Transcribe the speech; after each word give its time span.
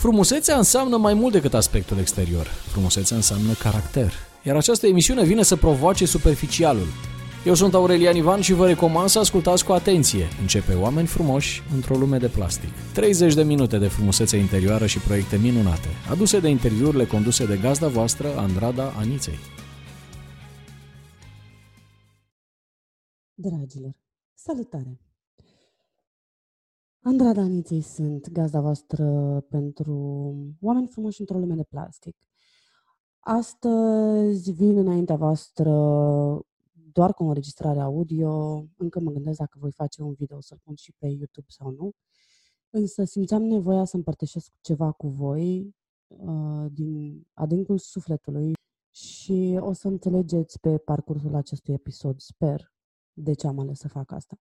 Frumusețea 0.00 0.56
înseamnă 0.56 0.96
mai 0.96 1.14
mult 1.14 1.32
decât 1.32 1.54
aspectul 1.54 1.98
exterior. 1.98 2.46
Frumusețea 2.46 3.16
înseamnă 3.16 3.52
caracter. 3.52 4.12
Iar 4.42 4.56
această 4.56 4.86
emisiune 4.86 5.24
vine 5.24 5.42
să 5.42 5.56
provoace 5.56 6.06
superficialul. 6.06 6.86
Eu 7.44 7.54
sunt 7.54 7.74
Aurelian 7.74 8.16
Ivan 8.16 8.40
și 8.40 8.52
vă 8.52 8.66
recomand 8.66 9.08
să 9.08 9.18
ascultați 9.18 9.64
cu 9.64 9.72
atenție. 9.72 10.28
Începe 10.40 10.74
Oameni 10.74 11.06
frumoși 11.06 11.62
într-o 11.74 11.96
lume 11.96 12.18
de 12.18 12.26
plastic. 12.26 12.68
30 12.92 13.34
de 13.34 13.42
minute 13.42 13.78
de 13.78 13.88
frumusețe 13.88 14.36
interioară 14.36 14.86
și 14.86 14.98
proiecte 14.98 15.36
minunate, 15.36 15.88
aduse 16.10 16.40
de 16.40 16.48
interviurile 16.48 17.06
conduse 17.06 17.46
de 17.46 17.56
gazda 17.56 17.88
voastră, 17.88 18.36
Andrada 18.36 18.92
Aniței. 18.98 19.38
Dragilor, 23.34 23.92
salutare! 24.34 25.09
Andrada 27.02 27.40
Aniței 27.40 27.80
sunt 27.80 28.30
gazda 28.30 28.60
voastră 28.60 29.04
pentru 29.48 29.94
Oameni 30.60 30.86
frumoși 30.86 31.20
într-o 31.20 31.38
lume 31.38 31.54
de 31.54 31.64
plastic. 31.64 32.16
Astăzi 33.20 34.50
vin 34.52 34.76
înaintea 34.76 35.16
voastră 35.16 35.72
doar 36.72 37.14
cu 37.14 37.22
o 37.22 37.26
înregistrare 37.26 37.80
audio. 37.80 38.64
Încă 38.76 39.00
mă 39.00 39.10
gândesc 39.10 39.38
dacă 39.38 39.58
voi 39.60 39.72
face 39.72 40.02
un 40.02 40.12
video 40.12 40.40
să-l 40.40 40.60
pun 40.62 40.74
și 40.74 40.92
pe 40.98 41.06
YouTube 41.06 41.46
sau 41.48 41.70
nu. 41.70 41.90
Însă 42.70 43.04
simțeam 43.04 43.42
nevoia 43.42 43.84
să 43.84 43.96
împărtășesc 43.96 44.52
ceva 44.60 44.92
cu 44.92 45.08
voi 45.08 45.74
uh, 46.06 46.66
din 46.72 47.26
adâncul 47.32 47.78
sufletului 47.78 48.52
și 48.90 49.58
o 49.60 49.72
să 49.72 49.88
înțelegeți 49.88 50.60
pe 50.60 50.78
parcursul 50.78 51.34
acestui 51.34 51.74
episod, 51.74 52.20
sper, 52.20 52.72
de 53.12 53.32
ce 53.32 53.46
am 53.46 53.58
ales 53.58 53.78
să 53.78 53.88
fac 53.88 54.12
asta. 54.12 54.36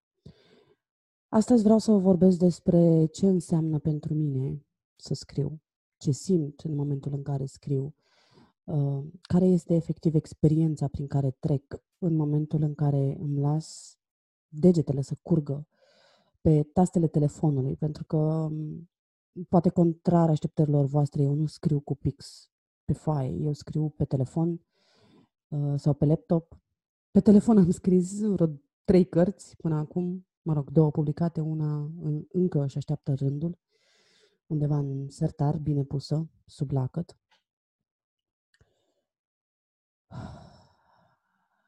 Astăzi 1.31 1.63
vreau 1.63 1.77
să 1.77 1.91
vă 1.91 1.97
vorbesc 1.97 2.38
despre 2.38 3.05
ce 3.05 3.27
înseamnă 3.27 3.79
pentru 3.79 4.13
mine 4.13 4.65
să 4.95 5.13
scriu, 5.13 5.62
ce 5.98 6.12
simt 6.12 6.59
în 6.59 6.76
momentul 6.76 7.13
în 7.13 7.23
care 7.23 7.45
scriu, 7.45 7.95
uh, 8.63 9.04
care 9.21 9.45
este 9.45 9.73
efectiv 9.73 10.15
experiența 10.15 10.87
prin 10.87 11.07
care 11.07 11.35
trec 11.39 11.84
în 11.98 12.15
momentul 12.15 12.62
în 12.62 12.76
care 12.76 13.17
îmi 13.20 13.39
las 13.39 13.98
degetele 14.48 15.01
să 15.01 15.15
curgă 15.21 15.67
pe 16.41 16.63
tastele 16.63 17.07
telefonului, 17.07 17.76
pentru 17.76 18.04
că 18.05 18.17
um, 18.17 18.89
poate 19.49 19.70
contrar 19.70 20.29
așteptărilor 20.29 20.85
voastre, 20.85 21.21
eu 21.23 21.34
nu 21.34 21.45
scriu 21.45 21.79
cu 21.79 21.95
pix 21.95 22.49
pe 22.85 22.93
foaie, 22.93 23.35
eu 23.41 23.54
scriu 23.54 23.89
pe 23.89 24.05
telefon 24.05 24.61
uh, 25.48 25.73
sau 25.76 25.93
pe 25.93 26.05
laptop. 26.05 26.59
Pe 27.11 27.20
telefon 27.20 27.57
am 27.57 27.70
scris 27.70 28.21
vreo 28.21 28.48
trei 28.84 29.05
cărți 29.05 29.55
până 29.57 29.76
acum, 29.76 30.27
mă 30.49 30.55
rog, 30.55 30.69
două 30.69 30.91
publicate, 30.91 31.41
una 31.41 31.91
în, 32.01 32.25
încă 32.31 32.67
și 32.67 32.77
așteaptă 32.77 33.13
rândul, 33.13 33.57
undeva 34.47 34.77
în 34.77 35.09
sertar, 35.09 35.57
bine 35.57 35.83
pusă, 35.83 36.29
sub 36.45 36.71
lacăt. 36.71 37.17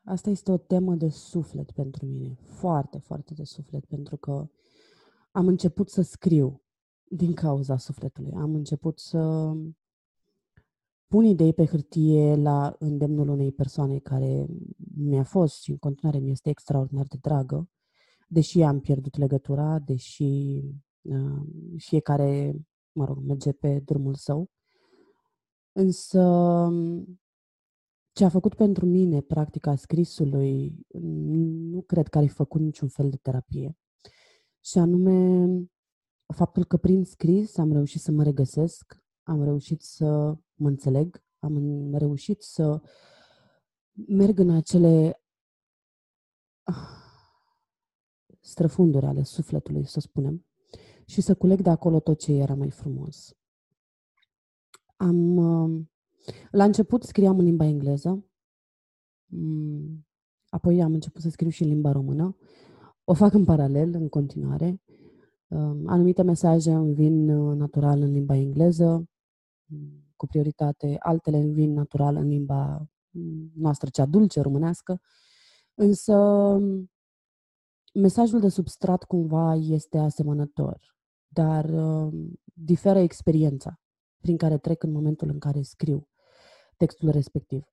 Asta 0.04 0.30
este 0.30 0.52
o 0.52 0.58
temă 0.58 0.96
de 0.96 1.10
suflet 1.10 1.72
pentru 1.72 2.06
mine, 2.06 2.38
foarte, 2.44 2.98
foarte 2.98 3.34
de 3.34 3.44
suflet, 3.44 3.86
pentru 3.86 4.18
că 4.18 4.50
am 5.32 5.48
început 5.48 5.90
să 5.90 6.02
scriu 6.02 6.62
din 7.04 7.34
cauza 7.34 7.78
sufletului. 7.78 8.34
Am 8.34 8.54
început 8.56 9.00
să 9.00 9.54
pun 11.08 11.24
idei 11.24 11.54
pe 11.54 11.66
hârtie 11.66 12.36
la 12.36 12.76
îndemnul 12.80 13.30
unei 13.30 13.52
persoane 13.52 14.00
care 14.00 14.46
mi-a 14.96 15.24
fost 15.24 15.62
și 15.62 15.72
în 15.72 15.78
continuare 15.78 16.20
mi 16.20 16.32
este 16.32 16.50
extraordinar 16.50 17.06
de 17.06 17.18
dragă, 17.22 17.70
deși 18.32 18.62
am 18.62 18.80
pierdut 18.80 19.18
legătura, 19.18 19.80
deși 19.80 20.62
uh, 21.02 21.42
fiecare, 21.78 22.56
mă 22.92 23.06
rog, 23.06 23.18
merge 23.18 23.52
pe 23.52 23.80
drumul 23.80 24.16
său. 24.16 24.50
Însă 25.72 26.22
ce 28.12 28.26
a 28.26 28.30
făcut 28.30 28.56
pentru 28.56 28.86
mine 28.86 29.22
practica 29.22 29.76
scrisului, 29.76 30.86
nu 31.72 31.82
cred 31.82 32.08
că 32.08 32.18
ar 32.18 32.24
fi 32.24 32.34
făcut 32.34 32.62
niciun 32.62 32.88
fel 32.88 33.10
de 33.10 33.18
terapie. 33.18 33.78
Și 34.66 34.78
anume 34.78 35.48
faptul 36.34 36.66
că 36.66 36.78
prin 36.78 37.04
scris 37.04 37.58
am 37.58 37.72
reușit 37.72 38.02
să 38.02 38.12
mă 38.12 38.24
regăsesc, 38.24 39.04
am 39.24 39.44
reușit 39.44 39.82
să 39.82 40.38
mă 40.54 40.68
înțeleg, 40.68 41.24
am 41.40 41.94
reușit 41.94 42.42
să 42.42 42.82
merg 44.08 44.40
în 44.40 44.50
acele 44.50 45.22
străfunduri 48.42 49.06
ale 49.06 49.24
sufletului, 49.24 49.86
să 49.86 50.00
spunem, 50.00 50.46
și 51.06 51.22
să 51.22 51.36
culeg 51.36 51.62
de 51.62 51.70
acolo 51.70 52.00
tot 52.00 52.20
ce 52.20 52.32
era 52.32 52.56
mai 52.56 52.70
frumos. 52.70 53.36
Am, 54.96 55.36
uh, 55.36 55.86
la 56.52 56.64
început 56.64 57.04
scriam 57.04 57.38
în 57.38 57.46
limba 57.46 57.66
engleză, 57.66 58.26
mm, 59.26 60.06
apoi 60.50 60.82
am 60.82 60.94
început 60.94 61.22
să 61.22 61.30
scriu 61.30 61.50
și 61.50 61.64
în 61.64 61.70
limba 61.70 61.92
română. 61.92 62.38
O 63.04 63.14
fac 63.14 63.34
în 63.34 63.44
paralel, 63.44 63.94
în 63.94 64.10
continuare. 64.10 64.82
Um, 65.48 65.88
anumite 65.88 66.22
mesaje 66.22 66.72
îmi 66.72 66.94
vin 66.94 67.30
uh, 67.30 67.58
natural 67.58 68.02
în 68.02 68.12
limba 68.12 68.36
engleză, 68.36 69.10
mm, 69.66 70.06
cu 70.16 70.26
prioritate, 70.28 70.96
altele 71.00 71.38
îmi 71.38 71.54
vin 71.54 71.74
natural 71.74 72.16
în 72.16 72.28
limba 72.28 72.88
mm, 73.10 73.52
noastră, 73.56 73.90
cea 73.90 74.06
dulce, 74.06 74.42
românească. 74.42 75.02
Însă 75.74 76.14
mesajul 77.94 78.40
de 78.40 78.50
substrat 78.50 79.04
cumva 79.04 79.56
este 79.56 79.98
asemănător, 79.98 80.96
dar 81.28 81.70
uh, 81.70 82.14
diferă 82.54 83.00
experiența 83.00 83.80
prin 84.22 84.38
care 84.38 84.58
trec 84.58 84.84
în 84.84 84.92
momentul 84.92 85.30
în 85.30 85.40
care 85.40 85.62
scriu 85.62 86.10
textul 86.78 87.10
respectiv. 87.10 87.64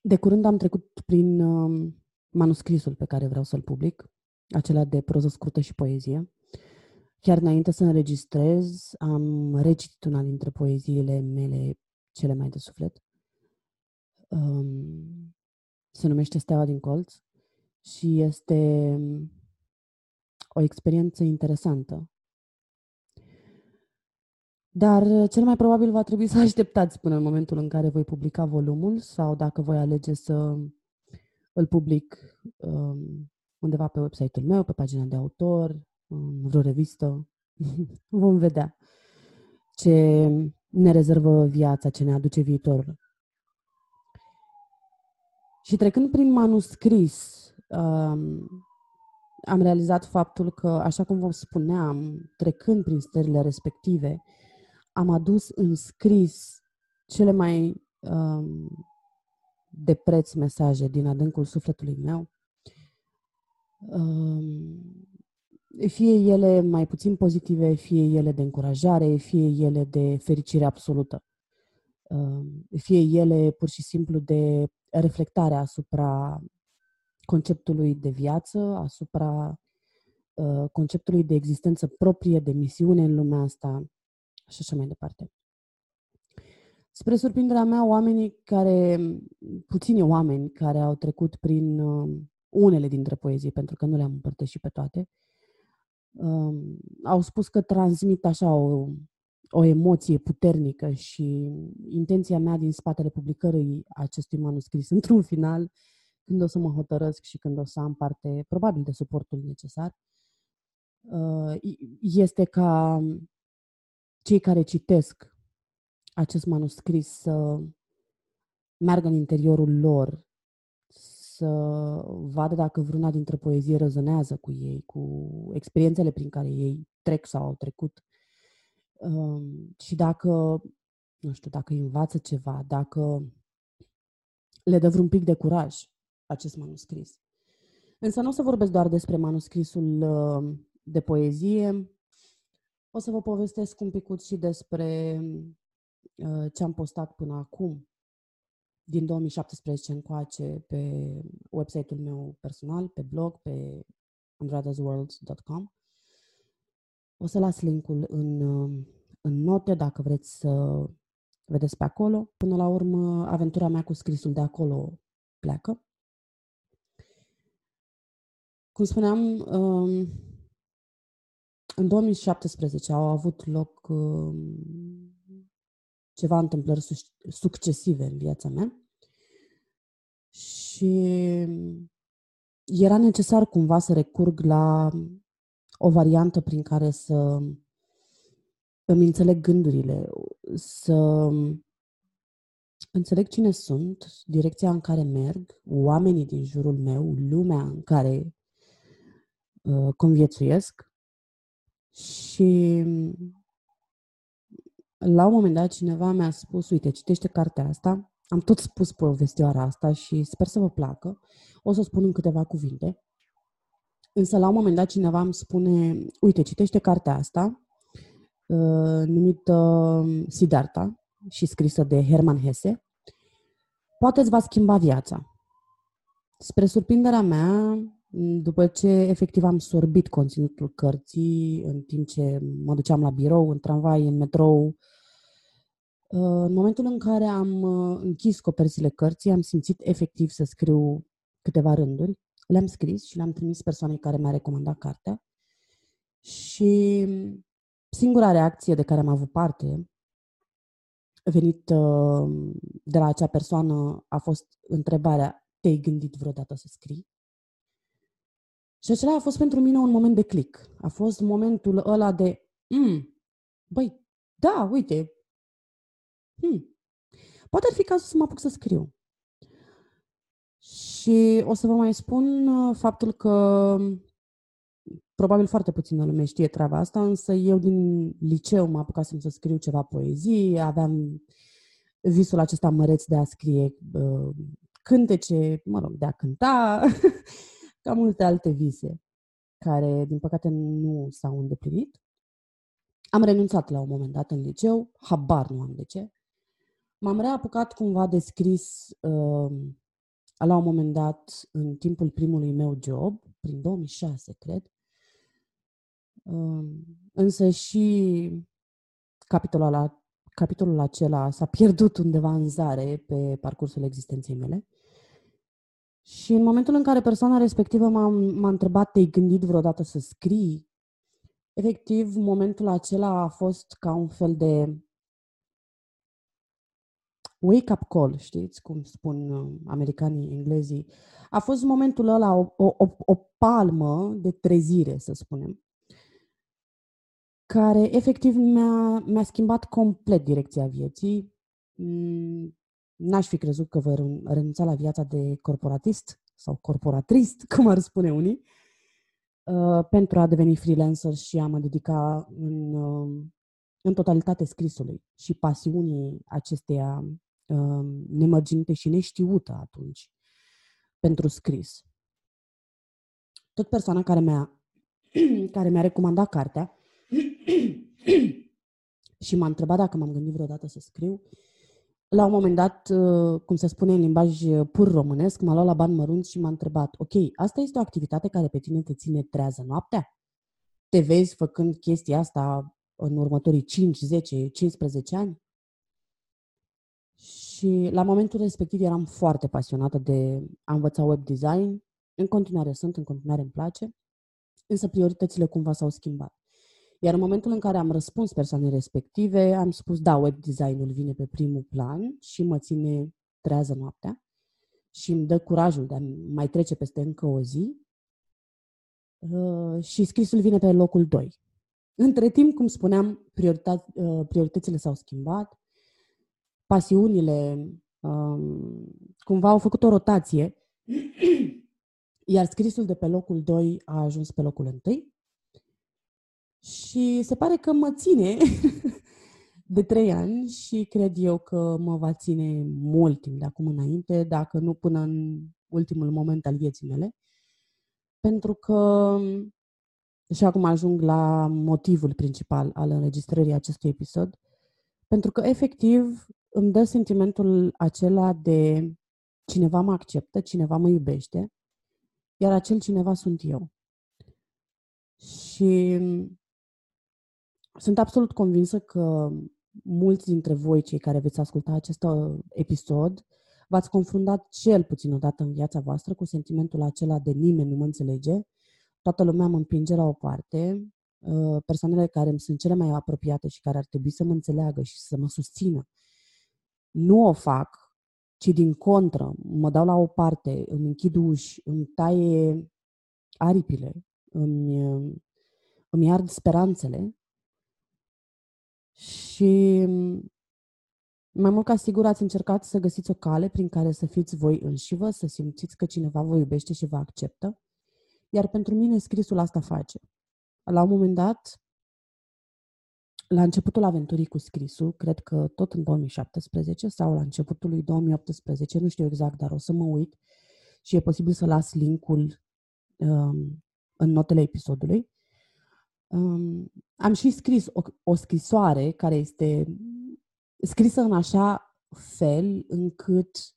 De 0.00 0.16
curând 0.16 0.44
am 0.44 0.56
trecut 0.56 1.00
prin 1.06 1.40
uh, 1.40 1.92
manuscrisul 2.28 2.94
pe 2.94 3.04
care 3.04 3.26
vreau 3.26 3.44
să-l 3.44 3.62
public, 3.62 4.10
acela 4.48 4.84
de 4.84 5.00
proză 5.00 5.28
scurtă 5.28 5.60
și 5.60 5.74
poezie. 5.74 6.32
Chiar 7.20 7.38
înainte 7.38 7.70
să 7.70 7.84
înregistrez, 7.84 8.90
am 8.98 9.56
recitit 9.56 10.04
una 10.04 10.22
dintre 10.22 10.50
poeziile 10.50 11.20
mele 11.20 11.78
cele 12.12 12.34
mai 12.34 12.48
de 12.48 12.58
suflet. 12.58 13.02
Um, 14.28 15.34
se 15.90 16.08
numește 16.08 16.38
Steaua 16.38 16.64
din 16.64 16.80
colț 16.80 17.14
și 17.84 18.20
este 18.20 18.54
um, 18.94 19.32
o 20.48 20.60
experiență 20.60 21.24
interesantă. 21.24 22.10
Dar 24.70 25.02
uh, 25.02 25.30
cel 25.30 25.44
mai 25.44 25.56
probabil 25.56 25.90
va 25.90 26.02
trebui 26.02 26.26
să 26.26 26.38
așteptați 26.46 27.00
până 27.00 27.16
în 27.16 27.22
momentul 27.22 27.58
în 27.58 27.68
care 27.68 27.88
voi 27.88 28.04
publica 28.04 28.44
volumul 28.44 28.98
sau 28.98 29.34
dacă 29.34 29.62
voi 29.62 29.78
alege 29.78 30.14
să 30.14 30.58
îl 31.52 31.66
public 31.66 32.36
um, 32.56 33.30
undeva 33.58 33.88
pe 33.88 34.00
website-ul 34.00 34.46
meu, 34.46 34.62
pe 34.62 34.72
pagina 34.72 35.04
de 35.04 35.16
autor, 35.16 35.86
în 36.06 36.48
vreo 36.48 36.60
revistă. 36.60 37.28
Vom 38.08 38.38
vedea 38.38 38.76
ce 39.74 40.28
ne 40.68 40.90
rezervă 40.90 41.46
viața, 41.46 41.90
ce 41.90 42.04
ne 42.04 42.12
aduce 42.12 42.40
viitorul. 42.40 42.98
Și 45.62 45.76
trecând 45.76 46.10
prin 46.10 46.32
manuscris, 46.32 47.41
um, 47.41 47.41
am 49.44 49.62
realizat 49.62 50.04
faptul 50.04 50.50
că, 50.50 50.68
așa 50.68 51.04
cum 51.04 51.18
vă 51.18 51.30
spuneam, 51.30 52.30
trecând 52.36 52.84
prin 52.84 53.00
stările 53.00 53.40
respective, 53.40 54.22
am 54.92 55.10
adus 55.10 55.48
în 55.48 55.74
scris 55.74 56.60
cele 57.06 57.30
mai 57.30 57.82
um, 58.00 58.68
de 59.68 59.94
preț 59.94 60.32
mesaje 60.32 60.88
din 60.88 61.06
adâncul 61.06 61.44
sufletului 61.44 61.96
meu, 61.96 62.28
um, 63.78 65.06
fie 65.86 66.14
ele 66.32 66.60
mai 66.60 66.86
puțin 66.86 67.16
pozitive, 67.16 67.74
fie 67.74 68.02
ele 68.02 68.32
de 68.32 68.42
încurajare, 68.42 69.16
fie 69.16 69.66
ele 69.66 69.84
de 69.84 70.16
fericire 70.16 70.64
absolută, 70.64 71.24
um, 72.08 72.66
fie 72.76 73.20
ele 73.20 73.50
pur 73.50 73.68
și 73.68 73.82
simplu 73.82 74.18
de 74.18 74.66
reflectare 74.90 75.54
asupra 75.54 76.40
conceptului 77.24 77.94
de 77.94 78.08
viață, 78.08 78.58
asupra 78.58 79.60
uh, 80.34 80.64
conceptului 80.72 81.24
de 81.24 81.34
existență 81.34 81.86
proprie, 81.86 82.40
de 82.40 82.52
misiune 82.52 83.04
în 83.04 83.14
lumea 83.14 83.38
asta 83.38 83.84
și 84.48 84.58
așa 84.60 84.76
mai 84.76 84.86
departe. 84.86 85.32
Spre 86.94 87.16
surprinderea 87.16 87.64
mea, 87.64 87.84
oamenii 87.84 88.36
care, 88.44 88.98
puțini 89.66 90.02
oameni 90.02 90.50
care 90.50 90.78
au 90.78 90.94
trecut 90.94 91.36
prin 91.36 91.78
uh, 91.78 92.20
unele 92.48 92.88
dintre 92.88 93.14
poezii, 93.14 93.52
pentru 93.52 93.76
că 93.76 93.86
nu 93.86 93.96
le-am 93.96 94.12
împărtășit 94.12 94.60
pe 94.60 94.68
toate, 94.68 95.08
uh, 96.12 96.54
au 97.04 97.20
spus 97.20 97.48
că 97.48 97.60
transmit 97.60 98.24
așa 98.24 98.54
o, 98.54 98.88
o 99.50 99.64
emoție 99.64 100.18
puternică 100.18 100.90
și 100.90 101.52
intenția 101.88 102.38
mea 102.38 102.56
din 102.56 102.72
spatele 102.72 103.08
publicării 103.08 103.84
acestui 103.88 104.38
manuscris 104.38 104.90
într-un 104.96 105.22
final 105.22 105.70
când 106.24 106.42
o 106.42 106.46
să 106.46 106.58
mă 106.58 106.70
hotărăsc 106.70 107.22
și 107.22 107.38
când 107.38 107.58
o 107.58 107.64
să 107.64 107.80
am 107.80 107.94
parte, 107.94 108.44
probabil, 108.48 108.82
de 108.82 108.92
suportul 108.92 109.42
necesar, 109.44 109.96
uh, 111.00 111.54
este 112.00 112.44
ca 112.44 113.02
cei 114.22 114.40
care 114.40 114.62
citesc 114.62 115.36
acest 116.14 116.44
manuscris 116.44 117.08
să 117.08 117.60
meargă 118.76 119.08
în 119.08 119.14
interiorul 119.14 119.80
lor, 119.80 120.26
să 121.42 121.48
vadă 122.06 122.54
dacă 122.54 122.80
vreuna 122.80 123.10
dintre 123.10 123.36
poezie 123.36 123.76
rezonează 123.76 124.36
cu 124.36 124.52
ei, 124.52 124.82
cu 124.86 125.50
experiențele 125.54 126.10
prin 126.10 126.28
care 126.28 126.48
ei 126.48 126.88
trec 127.02 127.26
sau 127.26 127.44
au 127.44 127.54
trecut. 127.54 128.04
Um, 128.92 129.74
și 129.78 129.94
dacă, 129.94 130.62
nu 131.18 131.32
știu, 131.32 131.50
dacă 131.50 131.72
îi 131.72 131.80
învață 131.80 132.18
ceva, 132.18 132.64
dacă 132.66 133.32
le 134.62 134.78
dă 134.78 134.88
vreun 134.88 135.08
pic 135.08 135.24
de 135.24 135.34
curaj 135.34 135.90
acest 136.32 136.56
manuscris. 136.56 137.18
Însă 137.98 138.20
nu 138.20 138.28
o 138.28 138.32
să 138.32 138.42
vorbesc 138.42 138.70
doar 138.70 138.88
despre 138.88 139.16
manuscrisul 139.16 140.02
uh, 140.02 140.58
de 140.82 141.00
poezie, 141.00 141.90
o 142.90 142.98
să 142.98 143.10
vă 143.10 143.22
povestesc 143.22 143.80
un 143.80 143.90
pic 143.90 144.20
și 144.20 144.36
despre 144.36 145.20
uh, 146.14 146.52
ce 146.52 146.62
am 146.62 146.72
postat 146.72 147.14
până 147.14 147.34
acum, 147.34 147.88
din 148.84 149.06
2017 149.06 149.92
încoace, 149.92 150.64
pe 150.66 151.12
website-ul 151.50 152.00
meu 152.00 152.36
personal, 152.40 152.88
pe 152.88 153.02
blog, 153.02 153.38
pe 153.38 153.86
andradasworld.com. 154.36 155.66
O 157.16 157.26
să 157.26 157.38
las 157.38 157.60
linkul 157.60 158.04
în, 158.08 158.40
uh, 158.40 158.86
în 159.20 159.42
note 159.42 159.74
dacă 159.74 160.02
vreți 160.02 160.38
să 160.38 160.84
vedeți 161.44 161.76
pe 161.76 161.84
acolo. 161.84 162.30
Până 162.36 162.56
la 162.56 162.68
urmă, 162.68 163.26
aventura 163.26 163.68
mea 163.68 163.82
cu 163.82 163.92
scrisul 163.92 164.32
de 164.32 164.40
acolo 164.40 164.98
pleacă. 165.38 165.80
Cum 168.72 168.84
spuneam, 168.84 169.38
um, 169.38 170.08
în 171.76 171.88
2017 171.88 172.92
au 172.92 173.02
avut 173.02 173.46
loc 173.46 173.88
um, 173.88 174.34
ceva 176.12 176.38
întâmplări 176.38 176.86
succesive 177.28 178.04
în 178.04 178.16
viața 178.16 178.48
mea 178.48 178.76
și 180.30 180.86
era 182.64 182.98
necesar 182.98 183.46
cumva 183.46 183.78
să 183.78 183.92
recurg 183.92 184.40
la 184.40 184.90
o 185.78 185.90
variantă 185.90 186.40
prin 186.40 186.62
care 186.62 186.90
să 186.90 187.14
îmi 188.84 189.06
înțeleg 189.06 189.40
gândurile, 189.40 190.08
să 190.54 191.28
înțeleg 192.90 193.28
cine 193.28 193.50
sunt, 193.50 194.06
direcția 194.26 194.70
în 194.70 194.80
care 194.80 195.02
merg, 195.02 195.60
oamenii 195.66 196.26
din 196.26 196.44
jurul 196.44 196.78
meu, 196.78 197.12
lumea 197.12 197.62
în 197.62 197.82
care 197.82 198.34
uh, 199.62 199.94
conviețuiesc 199.96 200.82
și 201.90 202.82
la 204.98 205.26
un 205.26 205.32
moment 205.32 205.54
dat 205.54 205.70
cineva 205.70 206.12
mi-a 206.12 206.30
spus, 206.30 206.70
uite, 206.70 206.90
citește 206.90 207.28
cartea 207.28 207.68
asta, 207.68 208.12
am 208.28 208.40
tot 208.40 208.58
spus 208.58 208.92
povestioara 208.92 209.62
asta 209.62 209.92
și 209.92 210.24
sper 210.24 210.46
să 210.46 210.58
vă 210.58 210.70
placă, 210.70 211.20
o 211.62 211.72
să 211.72 211.82
spun 211.82 212.04
în 212.04 212.12
câteva 212.12 212.44
cuvinte. 212.44 212.98
Însă 214.12 214.38
la 214.38 214.48
un 214.48 214.54
moment 214.54 214.76
dat 214.76 214.88
cineva 214.88 215.20
îmi 215.20 215.34
spune, 215.34 216.06
uite, 216.20 216.42
citește 216.42 216.78
cartea 216.78 217.14
asta, 217.14 217.62
uh, 218.46 219.06
numită 219.06 220.04
Siddhartha 220.28 220.94
și 221.28 221.46
scrisă 221.46 221.84
de 221.84 222.04
Hermann 222.04 222.38
Hesse, 222.38 222.84
poate 223.98 224.20
îți 224.20 224.30
va 224.30 224.40
schimba 224.40 224.76
viața. 224.76 225.36
Spre 226.38 226.66
surprinderea 226.66 227.20
mea, 227.20 227.78
după 228.14 228.66
ce 228.66 228.88
efectiv 228.88 229.44
am 229.44 229.58
sorbit 229.58 230.08
conținutul 230.08 230.68
cărții 230.68 231.62
în 231.62 231.82
timp 231.82 232.06
ce 232.06 232.38
mă 232.64 232.74
duceam 232.74 233.00
la 233.00 233.10
birou, 233.10 233.50
în 233.50 233.58
tramvai, 233.58 234.06
în 234.06 234.16
metrou, 234.16 234.66
uh, 234.66 236.44
în 236.46 236.52
momentul 236.52 236.86
în 236.86 236.98
care 236.98 237.24
am 237.24 237.62
uh, 237.62 237.98
închis 238.02 238.40
coperțile 238.40 238.88
cărții, 238.88 239.30
am 239.30 239.40
simțit 239.40 239.80
efectiv 239.82 240.30
să 240.30 240.44
scriu 240.44 241.06
câteva 241.42 241.74
rânduri. 241.74 242.18
Le-am 242.46 242.66
scris 242.66 243.04
și 243.04 243.16
le-am 243.16 243.32
trimis 243.32 243.62
persoanei 243.62 243.98
care 243.98 244.16
mi-a 244.16 244.30
recomandat 244.30 244.78
cartea. 244.78 245.22
Și 246.20 247.06
singura 247.88 248.30
reacție 248.30 248.74
de 248.74 248.82
care 248.82 249.00
am 249.00 249.08
avut 249.08 249.30
parte, 249.30 249.90
venit 251.24 251.68
uh, 251.68 252.52
de 252.84 252.98
la 252.98 253.06
acea 253.06 253.26
persoană, 253.26 254.04
a 254.08 254.18
fost 254.18 254.46
întrebarea, 254.68 255.46
te-ai 255.60 255.76
gândit 255.76 256.14
vreodată 256.14 256.54
să 256.54 256.66
scrii? 256.70 257.10
Și 258.84 258.90
acela 258.90 259.14
a 259.14 259.18
fost 259.18 259.38
pentru 259.38 259.60
mine 259.60 259.78
un 259.78 259.90
moment 259.90 260.14
de 260.14 260.22
click. 260.22 260.70
A 260.80 260.88
fost 260.88 261.20
momentul 261.20 261.82
ăla 261.86 262.12
de, 262.12 262.42
mm, 262.66 263.16
băi, 263.66 264.00
da, 264.34 264.68
uite, 264.72 265.12
hmm, 266.40 266.76
poate 267.50 267.66
ar 267.68 267.74
fi 267.74 267.84
cazul 267.84 268.06
să 268.06 268.16
mă 268.16 268.22
apuc 268.22 268.40
să 268.40 268.48
scriu. 268.48 268.94
Și 270.58 271.42
o 271.46 271.54
să 271.54 271.66
vă 271.66 271.72
mai 271.72 271.94
spun 271.94 272.46
uh, 272.46 272.76
faptul 272.76 273.12
că 273.12 273.76
probabil 275.14 275.46
foarte 275.46 275.72
puțină 275.72 276.04
lume 276.04 276.24
știe 276.24 276.48
treaba 276.48 276.78
asta, 276.78 277.02
însă 277.02 277.32
eu 277.32 277.58
din 277.58 278.08
liceu 278.20 278.66
mă 278.66 278.78
apucasem 278.78 279.18
să 279.18 279.28
scriu 279.28 279.56
ceva 279.56 279.82
poezie, 279.82 280.60
aveam 280.60 281.22
visul 282.00 282.38
acesta 282.38 282.70
măreț 282.70 283.04
de 283.04 283.16
a 283.16 283.24
scrie 283.24 283.74
uh, 283.92 284.34
cântece, 284.82 285.62
mă 285.64 285.80
rog, 285.80 285.92
de 285.92 286.04
a 286.04 286.10
cânta, 286.10 286.80
ca 287.82 287.92
multe 287.92 288.24
alte 288.24 288.50
vise, 288.50 289.00
care, 289.58 290.04
din 290.04 290.18
păcate, 290.18 290.48
nu 290.48 291.08
s-au 291.10 291.38
îndeplinit. 291.38 292.00
Am 293.10 293.22
renunțat 293.22 293.70
la 293.70 293.80
un 293.80 293.88
moment 293.88 294.12
dat 294.12 294.30
în 294.30 294.40
liceu, 294.40 294.90
habar 295.00 295.50
nu 295.50 295.60
am 295.60 295.72
de 295.74 295.84
ce. 295.84 296.12
M-am 296.98 297.20
reapucat 297.20 297.72
cumva 297.72 298.06
de 298.06 298.18
scris 298.18 298.88
uh, 299.00 299.50
la 300.36 300.56
un 300.56 300.64
moment 300.64 300.92
dat, 300.92 301.48
în 301.50 301.76
timpul 301.76 302.10
primului 302.10 302.52
meu 302.52 302.78
job, 302.80 303.22
prin 303.40 303.60
2006, 303.60 304.32
cred. 304.38 304.70
Uh, 306.22 306.64
însă 307.12 307.48
și 307.48 308.46
capitolul, 309.28 309.70
la, 309.70 310.02
capitolul 310.34 310.80
acela 310.80 311.30
s-a 311.30 311.46
pierdut 311.46 311.96
undeva 311.96 312.32
în 312.34 312.48
zare 312.48 312.96
pe 313.06 313.36
parcursul 313.40 313.82
existenței 313.82 314.34
mele. 314.34 314.66
Și 316.02 316.32
în 316.32 316.42
momentul 316.42 316.74
în 316.74 316.82
care 316.82 317.00
persoana 317.00 317.38
respectivă 317.38 317.88
m-a, 317.88 318.08
m-a 318.08 318.48
întrebat, 318.48 318.90
te-ai 318.90 319.06
gândit 319.06 319.40
vreodată 319.40 319.82
să 319.82 319.98
scrii? 319.98 320.70
Efectiv, 321.52 322.16
momentul 322.16 322.68
acela 322.68 323.22
a 323.22 323.28
fost 323.28 323.72
ca 323.72 323.94
un 323.94 324.08
fel 324.08 324.36
de 324.36 324.76
wake-up 327.38 327.88
call, 327.88 328.16
știți 328.16 328.62
cum 328.62 328.82
spun 328.82 329.30
uh, 329.30 329.52
americanii, 329.66 330.30
englezii. 330.30 330.86
A 331.30 331.38
fost 331.38 331.62
momentul 331.62 332.08
ăla, 332.08 332.34
o, 332.34 332.52
o, 332.56 332.74
o 332.98 333.14
palmă 333.14 334.14
de 334.14 334.30
trezire, 334.30 334.98
să 334.98 335.12
spunem, 335.12 335.62
care 337.46 337.96
efectiv 337.96 338.36
mi-a, 338.36 338.98
mi-a 338.98 339.22
schimbat 339.22 339.64
complet 339.64 340.24
direcția 340.24 340.66
vieții. 340.66 341.34
Mm, 343.02 343.08
n-aș 343.08 343.26
fi 343.26 343.36
crezut 343.36 343.68
că 343.68 343.78
voi 343.78 344.20
renunța 344.24 344.64
la 344.64 344.74
viața 344.74 345.02
de 345.02 345.38
corporatist 345.42 346.20
sau 346.34 346.56
corporatrist, 346.56 347.44
cum 347.56 347.66
ar 347.66 347.78
spune 347.78 348.12
unii, 348.12 348.42
uh, 349.44 349.84
pentru 349.90 350.20
a 350.20 350.26
deveni 350.26 350.56
freelancer 350.56 351.14
și 351.14 351.38
a 351.38 351.46
mă 351.46 351.58
dedica 351.58 352.28
în, 352.38 352.74
uh, 352.74 353.24
în 353.80 353.94
totalitate 353.94 354.44
scrisului 354.44 355.04
și 355.14 355.34
pasiunii 355.34 356.20
acesteia 356.24 357.04
Um, 357.52 358.04
nemărginite 358.08 358.72
și 358.72 358.88
neștiută 358.88 359.52
atunci 359.52 360.10
pentru 360.98 361.28
scris. 361.28 361.84
Tot 363.52 363.68
persoana 363.68 364.02
care 364.02 364.20
mi-a, 364.20 364.60
care 365.56 365.68
mi-a 365.68 365.80
recomandat 365.80 366.28
cartea 366.28 366.74
și 369.26 369.36
m-a 369.36 369.46
întrebat 369.46 369.76
dacă 369.76 369.96
m-am 369.96 370.12
gândit 370.12 370.32
vreodată 370.32 370.66
să 370.66 370.80
scriu, 370.80 371.22
la 372.12 372.24
un 372.24 372.30
moment 372.30 372.54
dat, 372.54 372.88
uh, 372.88 373.40
cum 373.40 373.56
se 373.56 373.66
spune 373.66 373.92
în 373.92 374.00
limbaj 374.00 374.42
pur 374.72 374.90
românesc, 374.90 375.40
m-a 375.40 375.52
luat 375.52 375.66
la 375.66 375.74
bani 375.74 375.94
mărunți 375.94 376.30
și 376.30 376.38
m-a 376.38 376.48
întrebat, 376.48 376.94
ok, 376.98 377.12
asta 377.36 377.60
este 377.60 377.78
o 377.78 377.80
activitate 377.80 378.28
care 378.28 378.48
pe 378.48 378.58
tine 378.58 378.82
te 378.82 378.94
ține 378.94 379.22
trează 379.22 379.62
noaptea? 379.66 380.16
Te 380.88 381.00
vezi 381.00 381.34
făcând 381.34 381.76
chestia 381.76 382.18
asta 382.18 382.74
în 382.96 383.16
următorii 383.16 383.64
5, 383.64 383.98
10, 383.98 384.48
15 384.48 385.16
ani? 385.16 385.40
Și 387.14 387.88
la 387.92 388.02
momentul 388.02 388.40
respectiv 388.40 388.80
eram 388.80 389.04
foarte 389.04 389.48
pasionată 389.48 389.98
de 389.98 390.48
a 390.64 390.74
învăța 390.74 391.02
web 391.04 391.24
design. 391.24 391.84
În 392.14 392.26
continuare 392.26 392.72
sunt, 392.72 392.96
în 392.96 393.04
continuare 393.04 393.40
îmi 393.40 393.50
place, 393.50 393.94
însă 394.66 394.88
prioritățile 394.88 395.46
cumva 395.46 395.72
s-au 395.72 395.88
schimbat. 395.88 396.41
Iar 397.04 397.14
în 397.14 397.20
momentul 397.20 397.50
în 397.52 397.60
care 397.60 397.78
am 397.78 397.90
răspuns 397.90 398.32
persoanei 398.32 398.70
respective, 398.70 399.54
am 399.54 399.70
spus, 399.70 400.00
da, 400.00 400.16
web 400.16 400.34
designul 400.40 400.92
vine 400.92 401.12
pe 401.12 401.26
primul 401.26 401.62
plan 401.62 402.16
și 402.20 402.42
mă 402.42 402.58
ține 402.58 403.14
trează 403.40 403.74
noaptea 403.74 404.22
și 404.90 405.12
îmi 405.12 405.26
dă 405.26 405.38
curajul 405.38 405.86
de 405.86 405.94
a 405.94 405.98
mai 406.34 406.48
trece 406.48 406.74
peste 406.74 407.00
încă 407.00 407.26
o 407.26 407.40
zi 407.40 407.76
uh, 409.18 409.84
și 409.84 410.04
scrisul 410.04 410.40
vine 410.40 410.58
pe 410.58 410.72
locul 410.72 411.06
2. 411.06 411.40
Între 411.94 412.30
timp, 412.30 412.54
cum 412.54 412.66
spuneam, 412.66 413.32
priorita- 413.34 413.86
uh, 413.94 414.26
prioritățile 414.28 414.76
s-au 414.76 414.94
schimbat, 414.94 415.60
pasiunile 416.66 417.68
um, 418.00 418.94
cumva 419.18 419.48
au 419.48 419.58
făcut 419.58 419.82
o 419.82 419.88
rotație, 419.88 420.56
iar 422.34 422.46
scrisul 422.46 422.84
de 422.84 422.94
pe 422.94 423.06
locul 423.06 423.42
2 423.42 423.82
a 423.84 424.02
ajuns 424.02 424.30
pe 424.30 424.42
locul 424.42 424.80
1. 424.84 425.11
Și 426.62 427.22
se 427.22 427.34
pare 427.34 427.56
că 427.56 427.72
mă 427.72 427.92
ține 427.92 428.36
de 429.76 429.82
trei 429.82 430.12
ani 430.12 430.48
și 430.48 430.84
cred 430.84 431.16
eu 431.16 431.38
că 431.38 431.76
mă 431.80 431.96
va 431.96 432.12
ține 432.12 432.62
mult 432.66 433.20
timp 433.20 433.38
de 433.38 433.44
acum 433.44 433.66
înainte, 433.66 434.24
dacă 434.24 434.58
nu 434.58 434.74
până 434.74 435.00
în 435.00 435.42
ultimul 435.66 436.10
moment 436.10 436.46
al 436.46 436.56
vieții 436.56 436.86
mele. 436.86 437.14
Pentru 438.20 438.54
că, 438.54 439.18
și 440.34 440.44
acum 440.44 440.64
ajung 440.64 441.00
la 441.00 441.46
motivul 441.46 442.14
principal 442.14 442.70
al 442.74 442.90
înregistrării 442.90 443.52
acestui 443.52 443.90
episod, 443.90 444.38
pentru 445.06 445.32
că 445.32 445.40
efectiv 445.40 446.26
îmi 446.48 446.72
dă 446.72 446.84
sentimentul 446.84 447.74
acela 447.76 448.32
de 448.32 448.92
cineva 449.44 449.80
mă 449.80 449.92
acceptă, 449.92 450.40
cineva 450.40 450.76
mă 450.76 450.88
iubește, 450.88 451.52
iar 452.36 452.52
acel 452.52 452.80
cineva 452.80 453.14
sunt 453.14 453.40
eu. 453.44 453.68
Și 455.16 455.98
sunt 457.78 457.98
absolut 457.98 458.32
convinsă 458.32 458.78
că 458.78 459.30
mulți 459.82 460.24
dintre 460.24 460.54
voi, 460.54 460.82
cei 460.82 460.98
care 460.98 461.18
veți 461.18 461.40
asculta 461.40 461.72
acest 461.72 462.02
uh, 462.02 462.38
episod, 462.48 463.24
v-ați 463.68 463.90
confruntat 463.90 464.48
cel 464.48 464.82
puțin 464.82 465.12
o 465.12 465.18
dată 465.18 465.42
în 465.42 465.52
viața 465.52 465.80
voastră 465.80 466.14
cu 466.14 466.24
sentimentul 466.24 466.82
acela 466.82 467.18
de 467.18 467.30
nimeni 467.30 467.70
nu 467.70 467.76
mă 467.76 467.84
înțelege, 467.84 468.40
toată 469.02 469.22
lumea 469.22 469.46
mă 469.46 469.56
împinge 469.56 469.94
la 469.94 470.02
o 470.02 470.12
parte, 470.12 470.92
uh, 471.18 471.62
persoanele 471.66 472.06
care 472.06 472.28
îmi 472.28 472.40
sunt 472.40 472.58
cele 472.58 472.74
mai 472.74 472.90
apropiate 472.90 473.48
și 473.48 473.60
care 473.60 473.78
ar 473.78 473.84
trebui 473.84 474.10
să 474.10 474.24
mă 474.24 474.32
înțeleagă 474.32 474.82
și 474.82 475.00
să 475.00 475.16
mă 475.16 475.28
susțină, 475.28 475.88
nu 476.90 477.26
o 477.26 477.32
fac, 477.32 477.92
ci 478.36 478.46
din 478.46 478.72
contră, 478.72 479.32
mă 479.42 479.70
dau 479.70 479.84
la 479.84 479.94
o 479.94 480.06
parte, 480.06 480.64
îmi 480.66 480.86
închid 480.86 481.14
uși, 481.16 481.60
îmi 481.64 481.86
taie 481.86 482.70
aripile, 483.36 484.06
îmi, 484.30 484.76
îmi 485.90 486.10
ard 486.10 486.28
speranțele 486.28 487.16
și 489.02 489.84
mai 491.30 491.50
mult 491.50 491.64
ca 491.64 491.76
sigur 491.76 492.06
ați 492.06 492.22
încercat 492.22 492.64
să 492.64 492.78
găsiți 492.78 493.10
o 493.10 493.14
cale 493.14 493.48
prin 493.48 493.68
care 493.68 493.92
să 493.92 494.06
fiți 494.06 494.36
voi 494.36 494.60
înșivă, 494.60 495.10
să 495.10 495.26
simțiți 495.26 495.76
că 495.76 495.86
cineva 495.86 496.22
vă 496.22 496.36
iubește 496.36 496.72
și 496.72 496.86
vă 496.86 496.96
acceptă. 496.96 497.58
Iar 498.28 498.48
pentru 498.48 498.74
mine 498.74 498.98
scrisul 498.98 499.38
asta 499.38 499.60
face. 499.60 500.00
La 500.62 500.82
un 500.82 500.88
moment 500.88 501.14
dat, 501.14 501.60
la 503.28 503.42
începutul 503.42 503.82
aventurii 503.82 504.26
cu 504.26 504.38
scrisul, 504.38 504.92
cred 504.92 505.18
că 505.18 505.48
tot 505.54 505.72
în 505.72 505.82
2017 505.82 506.88
sau 506.88 507.14
la 507.14 507.20
începutul 507.20 507.70
lui 507.70 507.82
2018, 507.82 508.78
nu 508.78 508.88
știu 508.88 509.04
exact, 509.04 509.38
dar 509.38 509.50
o 509.50 509.58
să 509.58 509.72
mă 509.72 509.84
uit 509.84 510.18
și 510.82 510.96
e 510.96 511.00
posibil 511.00 511.32
să 511.32 511.46
las 511.46 511.74
linkul 511.74 512.40
um, 512.96 513.64
în 513.96 514.10
notele 514.10 514.40
episodului. 514.40 515.10
Um, 516.12 516.72
am 516.96 517.12
și 517.12 517.30
scris 517.30 517.66
o, 517.72 517.82
o 518.02 518.14
scrisoare 518.14 518.90
care 518.90 519.14
este 519.14 519.66
scrisă 520.62 521.00
în 521.00 521.12
așa 521.12 521.76
fel 521.88 522.64
încât 522.68 523.54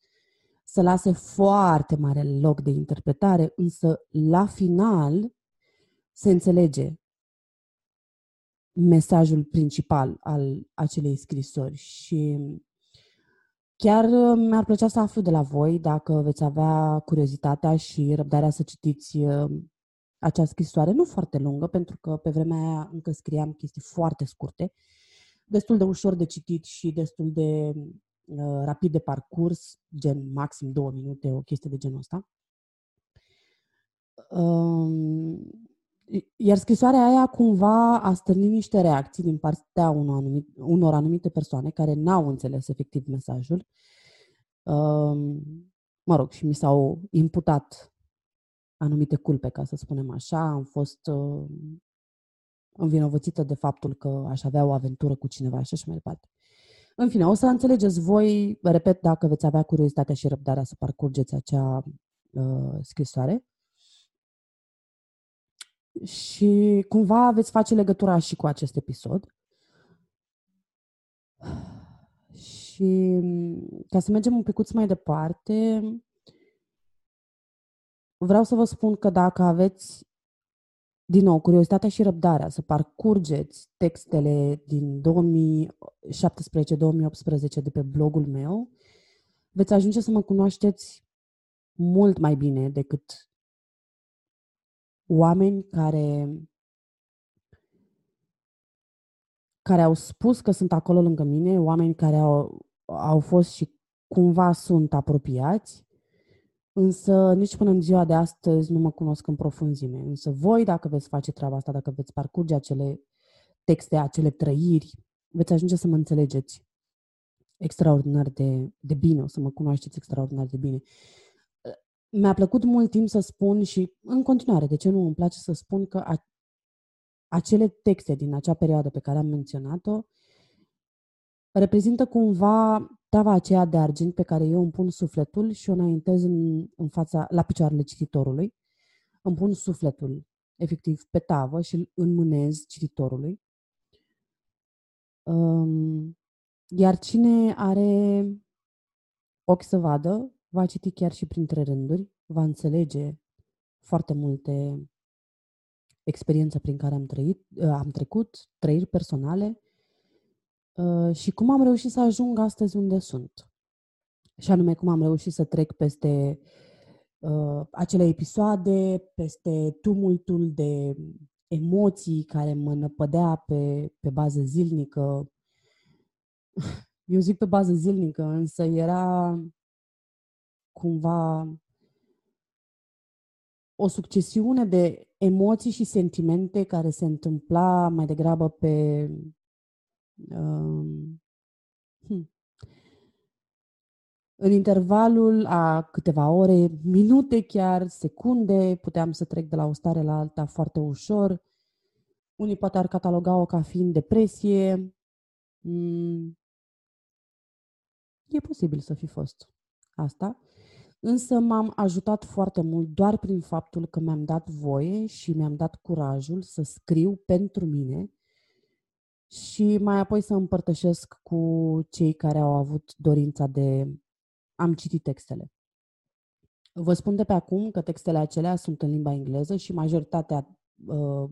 să 0.66 0.82
lase 0.82 1.12
foarte 1.12 1.96
mare 1.96 2.24
loc 2.24 2.62
de 2.62 2.70
interpretare, 2.70 3.54
însă 3.56 4.00
la 4.10 4.46
final 4.46 5.34
se 6.12 6.32
înțelege 6.32 6.94
mesajul 8.72 9.44
principal 9.44 10.18
al 10.20 10.68
acelei 10.74 11.16
scrisori 11.16 11.76
și 11.76 12.38
chiar 13.76 14.06
mi-ar 14.36 14.66
plăcea 14.66 14.88
să 14.88 15.00
aflu 15.00 15.22
de 15.22 15.30
la 15.30 15.42
voi 15.42 15.80
dacă 15.80 16.14
veți 16.14 16.44
avea 16.44 17.00
curiozitatea 17.00 17.76
și 17.76 18.14
răbdarea 18.16 18.50
să 18.50 18.64
citiți 18.64 19.18
acea 20.26 20.46
scrisoare, 20.46 20.92
nu 20.92 21.04
foarte 21.04 21.38
lungă, 21.38 21.68
pentru 21.68 21.98
că 21.98 22.18
pe 22.18 22.30
vremea 22.30 22.58
aia 22.58 22.90
încă 22.94 23.12
scriam 23.12 23.54
chestii 23.54 23.82
foarte 23.82 24.26
scurte, 24.26 24.72
destul 25.44 25.78
de 25.78 25.84
ușor 25.84 26.16
de 26.16 26.26
citit 26.26 26.64
și 26.64 26.92
destul 26.92 27.32
de 27.32 27.74
uh, 28.26 28.62
rapid 28.64 28.92
de 28.92 29.00
parcurs, 29.00 29.80
gen 29.96 30.32
maxim 30.34 30.72
două 30.72 30.92
minute, 30.92 31.32
o 31.32 31.42
chestie 31.42 31.70
de 31.70 31.78
genul 31.78 31.98
ăsta. 31.98 32.28
Um, 34.30 35.50
iar 36.36 36.58
scrisoarea 36.58 37.06
aia 37.06 37.26
cumva 37.26 38.00
a 38.00 38.14
stârnit 38.14 38.50
niște 38.50 38.82
reacții 38.82 39.24
din 39.24 39.38
partea 39.38 39.90
unor 39.90 40.16
anumite, 40.16 40.62
unor 40.62 40.94
anumite 40.94 41.30
persoane 41.30 41.70
care 41.70 41.94
n-au 41.94 42.28
înțeles 42.28 42.68
efectiv 42.68 43.08
mesajul. 43.08 43.66
Um, 44.64 45.44
mă 46.04 46.16
rog, 46.16 46.32
și 46.32 46.46
mi 46.46 46.54
s-au 46.54 47.02
imputat 47.10 47.95
anumite 48.78 49.16
culpe, 49.16 49.50
ca 49.50 49.64
să 49.64 49.76
spunem 49.76 50.10
așa. 50.10 50.40
Am 50.40 50.64
fost 50.64 51.08
uh, 51.08 51.46
învinovățită 52.72 53.44
de 53.44 53.54
faptul 53.54 53.94
că 53.94 54.26
aș 54.30 54.44
avea 54.44 54.66
o 54.66 54.74
aventură 54.74 55.16
cu 55.16 55.28
cineva 55.28 55.62
și 55.62 55.74
așa 55.74 55.84
mai 55.88 55.96
departe. 55.96 56.30
În 56.96 57.10
fine, 57.10 57.28
o 57.28 57.34
să 57.34 57.46
înțelegeți 57.46 58.00
voi, 58.00 58.60
repet, 58.62 59.02
dacă 59.02 59.28
veți 59.28 59.46
avea 59.46 59.64
curiozitatea 59.64 60.16
și 60.16 60.28
răbdarea 60.28 60.64
să 60.64 60.76
parcurgeți 60.80 61.36
acea 61.36 61.84
uh, 62.32 62.78
scrisoare. 62.82 63.46
Și 66.04 66.86
cumva 66.90 67.32
veți 67.32 67.52
face 67.52 67.74
legătura 67.74 68.20
și 68.20 68.36
cu 68.36 68.48
acest 68.48 68.76
episod. 68.76 69.36
Și 72.34 73.20
ca 73.90 74.00
să 74.00 74.12
mergem 74.12 74.36
un 74.36 74.44
pic 74.44 74.74
mai 74.74 74.88
departe, 74.88 75.82
vreau 78.26 78.44
să 78.44 78.56
vă 78.56 78.64
spun 78.64 78.96
că 78.96 79.10
dacă 79.10 79.44
aveți, 79.44 80.06
din 81.06 81.24
nou, 81.24 81.40
curiozitatea 81.40 81.90
și 81.90 82.04
răbdarea 82.04 82.50
să 82.50 82.62
parcurgeți 82.62 83.70
textele 83.78 84.62
din 84.66 85.02
2017-2018 85.02 85.04
de 87.64 87.70
pe 87.70 87.82
blogul 87.82 88.26
meu, 88.26 88.70
veți 89.52 89.74
ajunge 89.74 90.00
să 90.00 90.12
mă 90.12 90.22
cunoașteți 90.22 91.04
mult 91.72 92.18
mai 92.18 92.36
bine 92.36 92.70
decât 92.70 93.30
oameni 95.08 95.64
care 95.64 96.30
care 99.62 99.82
au 99.82 99.94
spus 99.94 100.42
că 100.42 100.52
sunt 100.52 100.72
acolo 100.72 101.02
lângă 101.02 101.24
mine, 101.24 101.60
oameni 101.60 101.96
care 101.96 102.16
au, 102.16 102.66
au 102.86 103.20
fost 103.20 103.52
și 103.52 103.74
cumva 104.08 104.52
sunt 104.52 104.94
apropiați 104.94 105.85
Însă 106.78 107.34
nici 107.34 107.58
până 107.58 107.70
în 107.70 107.82
ziua 107.82 108.06
de 108.06 108.14
astăzi 108.14 108.72
nu 108.72 108.80
mă 108.80 108.92
cunosc 108.92 109.28
în 109.28 109.36
profunzime. 109.36 109.98
Însă 109.98 110.32
voi, 110.32 110.64
dacă 110.64 110.88
veți 110.88 111.08
face 111.08 111.32
treaba 111.32 111.56
asta, 111.56 111.72
dacă 111.72 111.92
veți 111.92 112.14
parcurge 112.14 112.56
acele 112.56 113.02
texte, 113.64 113.98
acele 113.98 114.30
trăiri, 114.30 114.94
veți 115.28 115.54
ajunge 115.54 115.76
să 115.76 115.88
mă 115.88 115.96
înțelegeți 115.96 116.66
extraordinar 117.58 118.30
de, 118.30 118.74
de 118.80 118.94
bine, 118.94 119.22
o 119.22 119.28
să 119.28 119.40
mă 119.40 119.50
cunoașteți 119.50 119.98
extraordinar 119.98 120.46
de 120.46 120.58
bine. 120.58 120.82
Mi-a 122.10 122.34
plăcut 122.34 122.64
mult 122.64 122.92
timp 122.92 123.10
să 123.10 123.20
spun 123.20 123.64
și 123.64 123.94
în 124.02 124.24
continuare, 124.24 124.66
de 124.66 124.76
ce 124.76 124.90
nu 124.90 125.06
îmi 125.06 125.16
place 125.16 125.40
să 125.40 125.52
spun 125.52 125.86
că 125.86 125.98
a, 125.98 126.28
acele 127.28 127.68
texte 127.68 128.16
din 128.16 128.34
acea 128.34 128.54
perioadă 128.54 128.90
pe 128.90 129.00
care 129.00 129.18
am 129.18 129.26
menționat-o 129.26 130.02
reprezintă 131.52 132.06
cumva 132.06 132.88
tava 133.16 133.32
aceea 133.32 133.66
de 133.66 133.78
argint 133.78 134.14
pe 134.14 134.24
care 134.24 134.46
eu 134.46 134.62
îmi 134.62 134.72
pun 134.72 134.90
sufletul 134.90 135.52
și 135.52 135.70
o 135.70 135.74
înaintez 135.74 136.24
în, 136.24 136.68
în 136.76 136.88
fața, 136.88 137.28
la 137.30 137.44
picioarele 137.44 137.82
cititorului. 137.82 138.54
Îmi 139.22 139.36
pun 139.36 139.54
sufletul, 139.54 140.28
efectiv, 140.56 141.06
pe 141.10 141.20
tavă 141.20 141.62
și 141.62 141.76
îl 141.76 141.90
înmânez 141.94 142.66
cititorului. 142.68 143.42
Um, 145.24 146.18
iar 146.68 147.00
cine 147.00 147.54
are 147.58 148.26
ochi 149.44 149.64
să 149.64 149.78
vadă, 149.78 150.34
va 150.48 150.66
citi 150.66 150.92
chiar 150.92 151.12
și 151.12 151.26
printre 151.26 151.62
rânduri, 151.62 152.12
va 152.26 152.44
înțelege 152.44 153.16
foarte 153.80 154.14
multe 154.14 154.88
experiențe 156.04 156.60
prin 156.60 156.78
care 156.78 156.96
am 156.96 157.06
trăit, 157.06 157.46
am 157.62 157.92
trecut, 157.92 158.50
trăiri 158.60 158.86
personale 158.86 159.48
Uh, 159.48 159.65
și 161.14 161.32
cum 161.32 161.50
am 161.50 161.64
reușit 161.64 161.92
să 161.92 162.00
ajung 162.00 162.40
astăzi 162.40 162.78
unde 162.78 163.00
sunt. 163.00 163.50
Și 164.38 164.52
anume 164.52 164.74
cum 164.74 164.88
am 164.88 165.02
reușit 165.02 165.34
să 165.34 165.44
trec 165.44 165.72
peste 165.72 166.40
uh, 167.20 167.62
acele 167.72 168.08
episoade, 168.08 169.04
peste 169.16 169.78
tumultul 169.82 170.52
de 170.54 170.96
emoții 171.48 172.24
care 172.24 172.54
mă 172.54 172.74
năpădea 172.74 173.36
pe, 173.36 173.94
pe 174.00 174.10
bază 174.10 174.42
zilnică. 174.42 175.32
Eu 177.06 177.20
zic 177.20 177.38
pe 177.38 177.46
bază 177.46 177.74
zilnică, 177.74 178.24
însă 178.24 178.64
era 178.64 179.40
cumva 180.72 181.48
o 183.76 183.88
succesiune 183.88 184.66
de 184.66 185.08
emoții 185.18 185.72
și 185.72 185.84
sentimente 185.84 186.64
care 186.64 186.90
se 186.90 187.06
întâmpla 187.06 187.90
mai 187.90 188.06
degrabă 188.06 188.50
pe 188.50 189.08
um, 190.30 191.22
hmm, 192.08 192.30
în 194.38 194.52
intervalul 194.52 195.46
a 195.46 195.82
câteva 195.82 196.30
ore, 196.30 196.70
minute 196.84 197.42
chiar, 197.42 197.88
secunde, 197.88 198.80
puteam 198.82 199.12
să 199.12 199.26
trec 199.26 199.50
de 199.50 199.56
la 199.56 199.66
o 199.66 199.74
stare 199.74 200.02
la 200.02 200.20
alta 200.20 200.46
foarte 200.46 200.80
ușor. 200.80 201.42
Unii 202.36 202.58
poate 202.58 202.78
ar 202.78 202.88
cataloga-o 202.88 203.46
ca 203.46 203.62
fiind 203.62 203.94
depresie. 203.94 204.94
Mm. 205.60 206.38
E 208.28 208.40
posibil 208.40 208.80
să 208.80 208.94
fi 208.94 209.06
fost 209.06 209.50
asta. 209.96 210.40
Însă 211.00 211.40
m-am 211.40 211.74
ajutat 211.76 212.24
foarte 212.24 212.62
mult 212.62 212.88
doar 212.88 213.18
prin 213.18 213.40
faptul 213.40 213.86
că 213.86 214.00
mi-am 214.00 214.24
dat 214.24 214.50
voie 214.50 215.06
și 215.06 215.32
mi-am 215.32 215.56
dat 215.56 215.76
curajul 215.76 216.42
să 216.42 216.62
scriu 216.62 217.16
pentru 217.16 217.66
mine 217.66 218.12
și 219.28 219.78
mai 219.78 220.00
apoi 220.00 220.22
să 220.22 220.34
împărtășesc 220.34 221.20
cu 221.24 221.82
cei 221.90 222.14
care 222.14 222.38
au 222.38 222.54
avut 222.54 222.94
dorința 222.98 223.48
de 223.48 223.88
am 224.56 224.74
citit 224.74 225.04
textele. 225.04 225.52
Vă 226.74 226.94
spun 226.94 227.16
de 227.16 227.24
pe 227.24 227.34
acum 227.34 227.72
că 227.72 227.82
textele 227.82 228.18
acelea 228.18 228.56
sunt 228.56 228.82
în 228.82 228.90
limba 228.90 229.14
engleză 229.14 229.56
și 229.56 229.74
majoritatea 229.74 230.58
uh, 230.86 231.30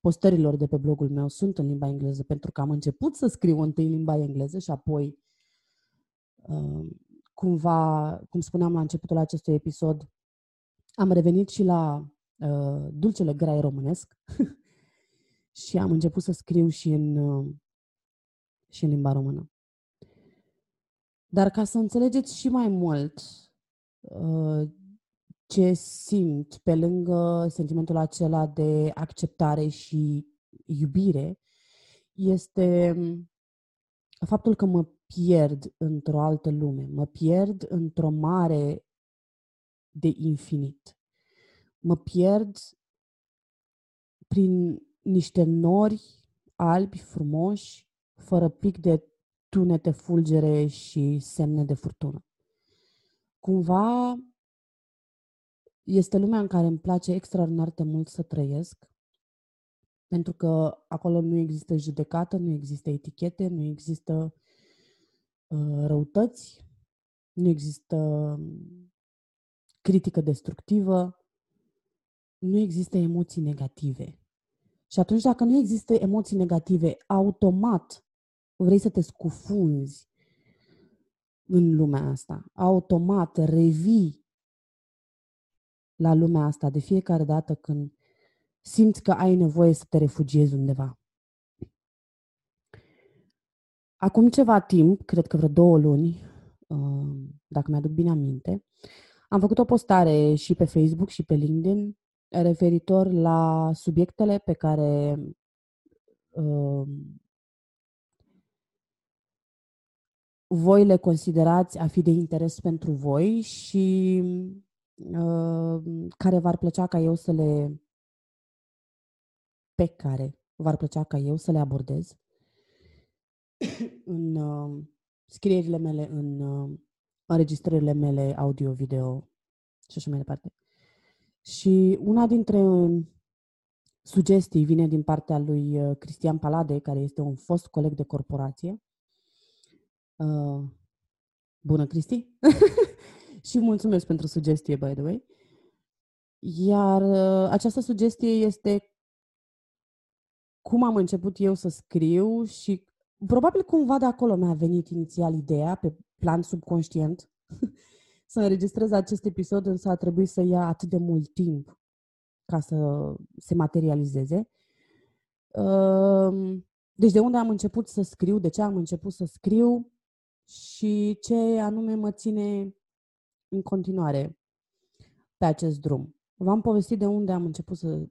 postărilor 0.00 0.56
de 0.56 0.66
pe 0.66 0.76
blogul 0.76 1.08
meu 1.08 1.28
sunt 1.28 1.58
în 1.58 1.66
limba 1.66 1.88
engleză 1.88 2.22
pentru 2.22 2.52
că 2.52 2.60
am 2.60 2.70
început 2.70 3.16
să 3.16 3.26
scriu 3.26 3.58
întâi 3.60 3.84
în 3.84 3.90
limba 3.90 4.16
engleză 4.16 4.58
și 4.58 4.70
apoi 4.70 5.18
uh, 6.36 6.86
cumva, 7.34 8.10
cum 8.30 8.40
spuneam 8.40 8.72
la 8.72 8.80
începutul 8.80 9.16
acestui 9.16 9.54
episod, 9.54 10.08
am 10.94 11.12
revenit 11.12 11.48
și 11.48 11.62
la 11.62 12.06
uh, 12.36 12.86
dulcele 12.92 13.34
grai 13.34 13.60
românesc 13.60 14.16
și 15.56 15.78
am 15.78 15.90
început 15.90 16.22
să 16.22 16.32
scriu 16.32 16.68
și 16.68 16.88
în, 16.88 17.16
uh, 17.16 17.54
și 18.70 18.84
în 18.84 18.90
limba 18.90 19.12
română. 19.12 19.50
Dar 21.26 21.50
ca 21.50 21.64
să 21.64 21.78
înțelegeți 21.78 22.38
și 22.38 22.48
mai 22.48 22.68
mult 22.68 23.22
uh, 24.00 24.68
ce 25.46 25.72
simt 25.72 26.56
pe 26.56 26.74
lângă 26.74 27.46
sentimentul 27.50 27.96
acela 27.96 28.46
de 28.46 28.90
acceptare 28.94 29.68
și 29.68 30.26
iubire, 30.64 31.40
este 32.12 32.94
um, 32.96 33.30
faptul 34.26 34.54
că 34.54 34.64
mă 34.66 34.88
pierd 35.06 35.74
într-o 35.76 36.20
altă 36.20 36.50
lume, 36.50 36.86
mă 36.86 37.06
pierd 37.06 37.66
într-o 37.68 38.10
mare 38.10 38.84
de 39.90 40.12
infinit. 40.16 40.98
Mă 41.78 41.96
pierd 41.96 42.56
prin 44.28 44.85
niște 45.06 45.42
nori 45.42 46.24
albi, 46.54 46.98
frumoși, 46.98 47.88
fără 48.14 48.48
pic 48.48 48.78
de 48.78 49.02
tunete, 49.48 49.90
fulgere 49.90 50.66
și 50.66 51.18
semne 51.18 51.64
de 51.64 51.74
furtună. 51.74 52.24
Cumva 53.38 54.14
este 55.82 56.18
lumea 56.18 56.40
în 56.40 56.46
care 56.46 56.66
îmi 56.66 56.78
place 56.78 57.12
extraordinar 57.12 57.70
de 57.70 57.82
mult 57.82 58.08
să 58.08 58.22
trăiesc, 58.22 58.90
pentru 60.06 60.32
că 60.32 60.78
acolo 60.88 61.20
nu 61.20 61.36
există 61.36 61.76
judecată, 61.76 62.36
nu 62.36 62.50
există 62.50 62.90
etichete, 62.90 63.48
nu 63.48 63.62
există 63.62 64.34
uh, 65.46 65.86
răutăți, 65.86 66.64
nu 67.32 67.48
există 67.48 67.96
um, 67.96 68.92
critică 69.80 70.20
destructivă, 70.20 71.26
nu 72.38 72.58
există 72.58 72.96
emoții 72.96 73.42
negative. 73.42 74.18
Și 74.96 75.02
atunci, 75.02 75.22
dacă 75.22 75.44
nu 75.44 75.58
există 75.58 75.94
emoții 75.94 76.36
negative, 76.36 76.96
automat 77.06 78.04
vrei 78.56 78.78
să 78.78 78.90
te 78.90 79.00
scufunzi 79.00 80.08
în 81.46 81.76
lumea 81.76 82.02
asta. 82.02 82.44
Automat 82.52 83.36
revii 83.36 84.26
la 85.96 86.14
lumea 86.14 86.42
asta 86.42 86.70
de 86.70 86.78
fiecare 86.78 87.24
dată 87.24 87.54
când 87.54 87.92
simți 88.60 89.02
că 89.02 89.10
ai 89.12 89.34
nevoie 89.34 89.72
să 89.72 89.84
te 89.88 89.98
refugiezi 89.98 90.54
undeva. 90.54 90.98
Acum 93.96 94.28
ceva 94.28 94.60
timp, 94.60 95.02
cred 95.02 95.26
că 95.26 95.36
vreo 95.36 95.48
două 95.48 95.78
luni, 95.78 96.22
uh, 96.66 97.16
dacă 97.46 97.70
mi-aduc 97.70 97.90
bine 97.90 98.10
aminte, 98.10 98.64
am 99.28 99.40
făcut 99.40 99.58
o 99.58 99.64
postare 99.64 100.34
și 100.34 100.54
pe 100.54 100.64
Facebook 100.64 101.08
și 101.08 101.22
pe 101.22 101.34
LinkedIn 101.34 101.98
referitor 102.42 103.12
la 103.12 103.70
subiectele 103.74 104.38
pe 104.38 104.52
care 104.52 105.18
uh, 106.28 106.88
voi 110.46 110.84
le 110.84 110.96
considerați 110.96 111.78
a 111.78 111.86
fi 111.86 112.02
de 112.02 112.10
interes 112.10 112.60
pentru 112.60 112.92
voi 112.92 113.40
și 113.40 114.22
uh, 114.94 115.82
care 116.16 116.38
v-ar 116.38 116.56
plăcea 116.56 116.86
ca 116.86 116.98
eu 116.98 117.14
să 117.14 117.32
le 117.32 117.80
pe 119.74 119.86
care 119.86 120.38
v-ar 120.56 120.76
plăcea 120.76 121.04
ca 121.04 121.18
eu 121.18 121.36
să 121.36 121.50
le 121.50 121.58
abordez 121.58 122.16
în 124.04 124.34
uh, 124.34 124.84
scrierile 125.24 125.76
mele, 125.78 126.08
în 126.08 126.40
uh, 126.40 126.78
înregistrările 127.26 127.92
mele 127.92 128.34
audio-video 128.36 129.28
și 129.88 129.98
așa 129.98 130.10
mai 130.10 130.18
departe. 130.18 130.48
Și 131.46 131.98
una 132.00 132.26
dintre 132.26 132.62
sugestii 134.02 134.64
vine 134.64 134.86
din 134.86 135.02
partea 135.02 135.38
lui 135.38 135.80
uh, 135.80 135.96
Cristian 135.98 136.38
Palade, 136.38 136.78
care 136.78 136.98
este 136.98 137.20
un 137.20 137.34
fost 137.34 137.66
coleg 137.66 137.92
de 137.92 138.02
corporație, 138.02 138.80
Uh, 140.16 140.64
bună, 141.60 141.86
Cristi! 141.86 142.26
și 143.48 143.58
mulțumesc 143.58 144.06
pentru 144.06 144.26
sugestie, 144.26 144.76
by 144.76 144.92
the 144.92 145.02
way. 145.02 145.24
Iar 146.38 147.02
uh, 147.02 147.50
această 147.50 147.80
sugestie 147.80 148.28
este 148.28 148.90
cum 150.60 150.82
am 150.82 150.96
început 150.96 151.38
eu 151.38 151.54
să 151.54 151.68
scriu 151.68 152.44
și 152.44 152.86
probabil 153.26 153.62
cumva 153.62 153.98
de 153.98 154.04
acolo 154.04 154.34
mi-a 154.34 154.52
venit 154.52 154.88
inițial 154.88 155.34
ideea, 155.34 155.74
pe 155.74 155.96
plan 156.18 156.42
subconștient, 156.42 157.30
să 158.36 158.42
înregistrez 158.42 158.92
acest 158.92 159.24
episod, 159.24 159.66
însă 159.66 159.88
a 159.88 159.94
trebuit 159.94 160.28
să 160.28 160.40
ia 160.40 160.66
atât 160.66 160.88
de 160.88 160.96
mult 160.96 161.32
timp 161.32 161.78
ca 162.44 162.60
să 162.60 162.76
se 163.36 163.54
materializeze. 163.54 164.50
Uh, 165.48 166.58
deci 166.92 167.12
de 167.12 167.20
unde 167.20 167.36
am 167.36 167.48
început 167.48 167.88
să 167.88 168.02
scriu, 168.02 168.38
de 168.38 168.48
ce 168.48 168.62
am 168.62 168.76
început 168.76 169.12
să 169.12 169.24
scriu, 169.24 169.92
și 170.48 171.18
ce 171.20 171.34
anume 171.60 171.94
mă 171.94 172.10
ține 172.10 172.74
în 173.48 173.62
continuare 173.62 174.38
pe 175.36 175.44
acest 175.44 175.80
drum. 175.80 176.16
V-am 176.34 176.60
povestit 176.60 176.98
de 176.98 177.06
unde 177.06 177.32
am 177.32 177.44
început 177.44 177.76
să, 177.76 178.08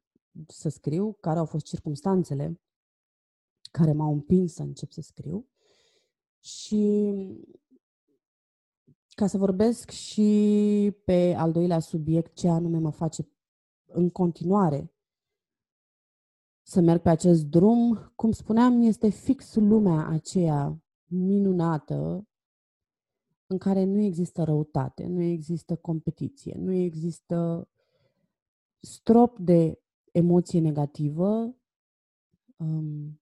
să 0.48 0.70
scriu, 0.70 1.18
care 1.20 1.40
au 1.40 1.46
fost 1.46 1.66
circumstanțele 1.66 2.60
care 3.72 3.92
m-au 3.92 4.14
împins 4.14 4.54
să 4.54 4.62
încep 4.62 4.92
să 4.92 5.02
scriu 5.02 5.48
și 6.40 7.14
ca 9.16 9.28
să 9.28 9.38
vorbesc 9.38 9.90
și 9.90 10.94
pe 11.06 11.34
al 11.38 11.52
doilea 11.52 11.80
subiect, 11.80 12.36
ce 12.36 12.48
anume 12.48 12.78
mă 12.78 12.90
face 12.92 13.28
în 13.86 14.10
continuare 14.10 14.94
să 16.68 16.82
merg 16.82 17.02
pe 17.02 17.10
acest 17.10 17.46
drum, 17.46 18.12
cum 18.16 18.32
spuneam, 18.32 18.82
este 18.82 19.10
fix 19.10 19.56
lumea 19.56 20.08
aceea 20.08 20.84
minunată 21.06 22.28
în 23.48 23.58
care 23.58 23.84
nu 23.84 24.00
există 24.00 24.44
răutate, 24.44 25.08
nu 25.08 25.22
există 25.22 25.76
competiție, 25.76 26.56
nu 26.58 26.72
există 26.72 27.70
strop 28.80 29.40
de 29.40 29.80
emoție 30.12 30.60
negativă. 30.60 31.56
Um, 32.58 33.22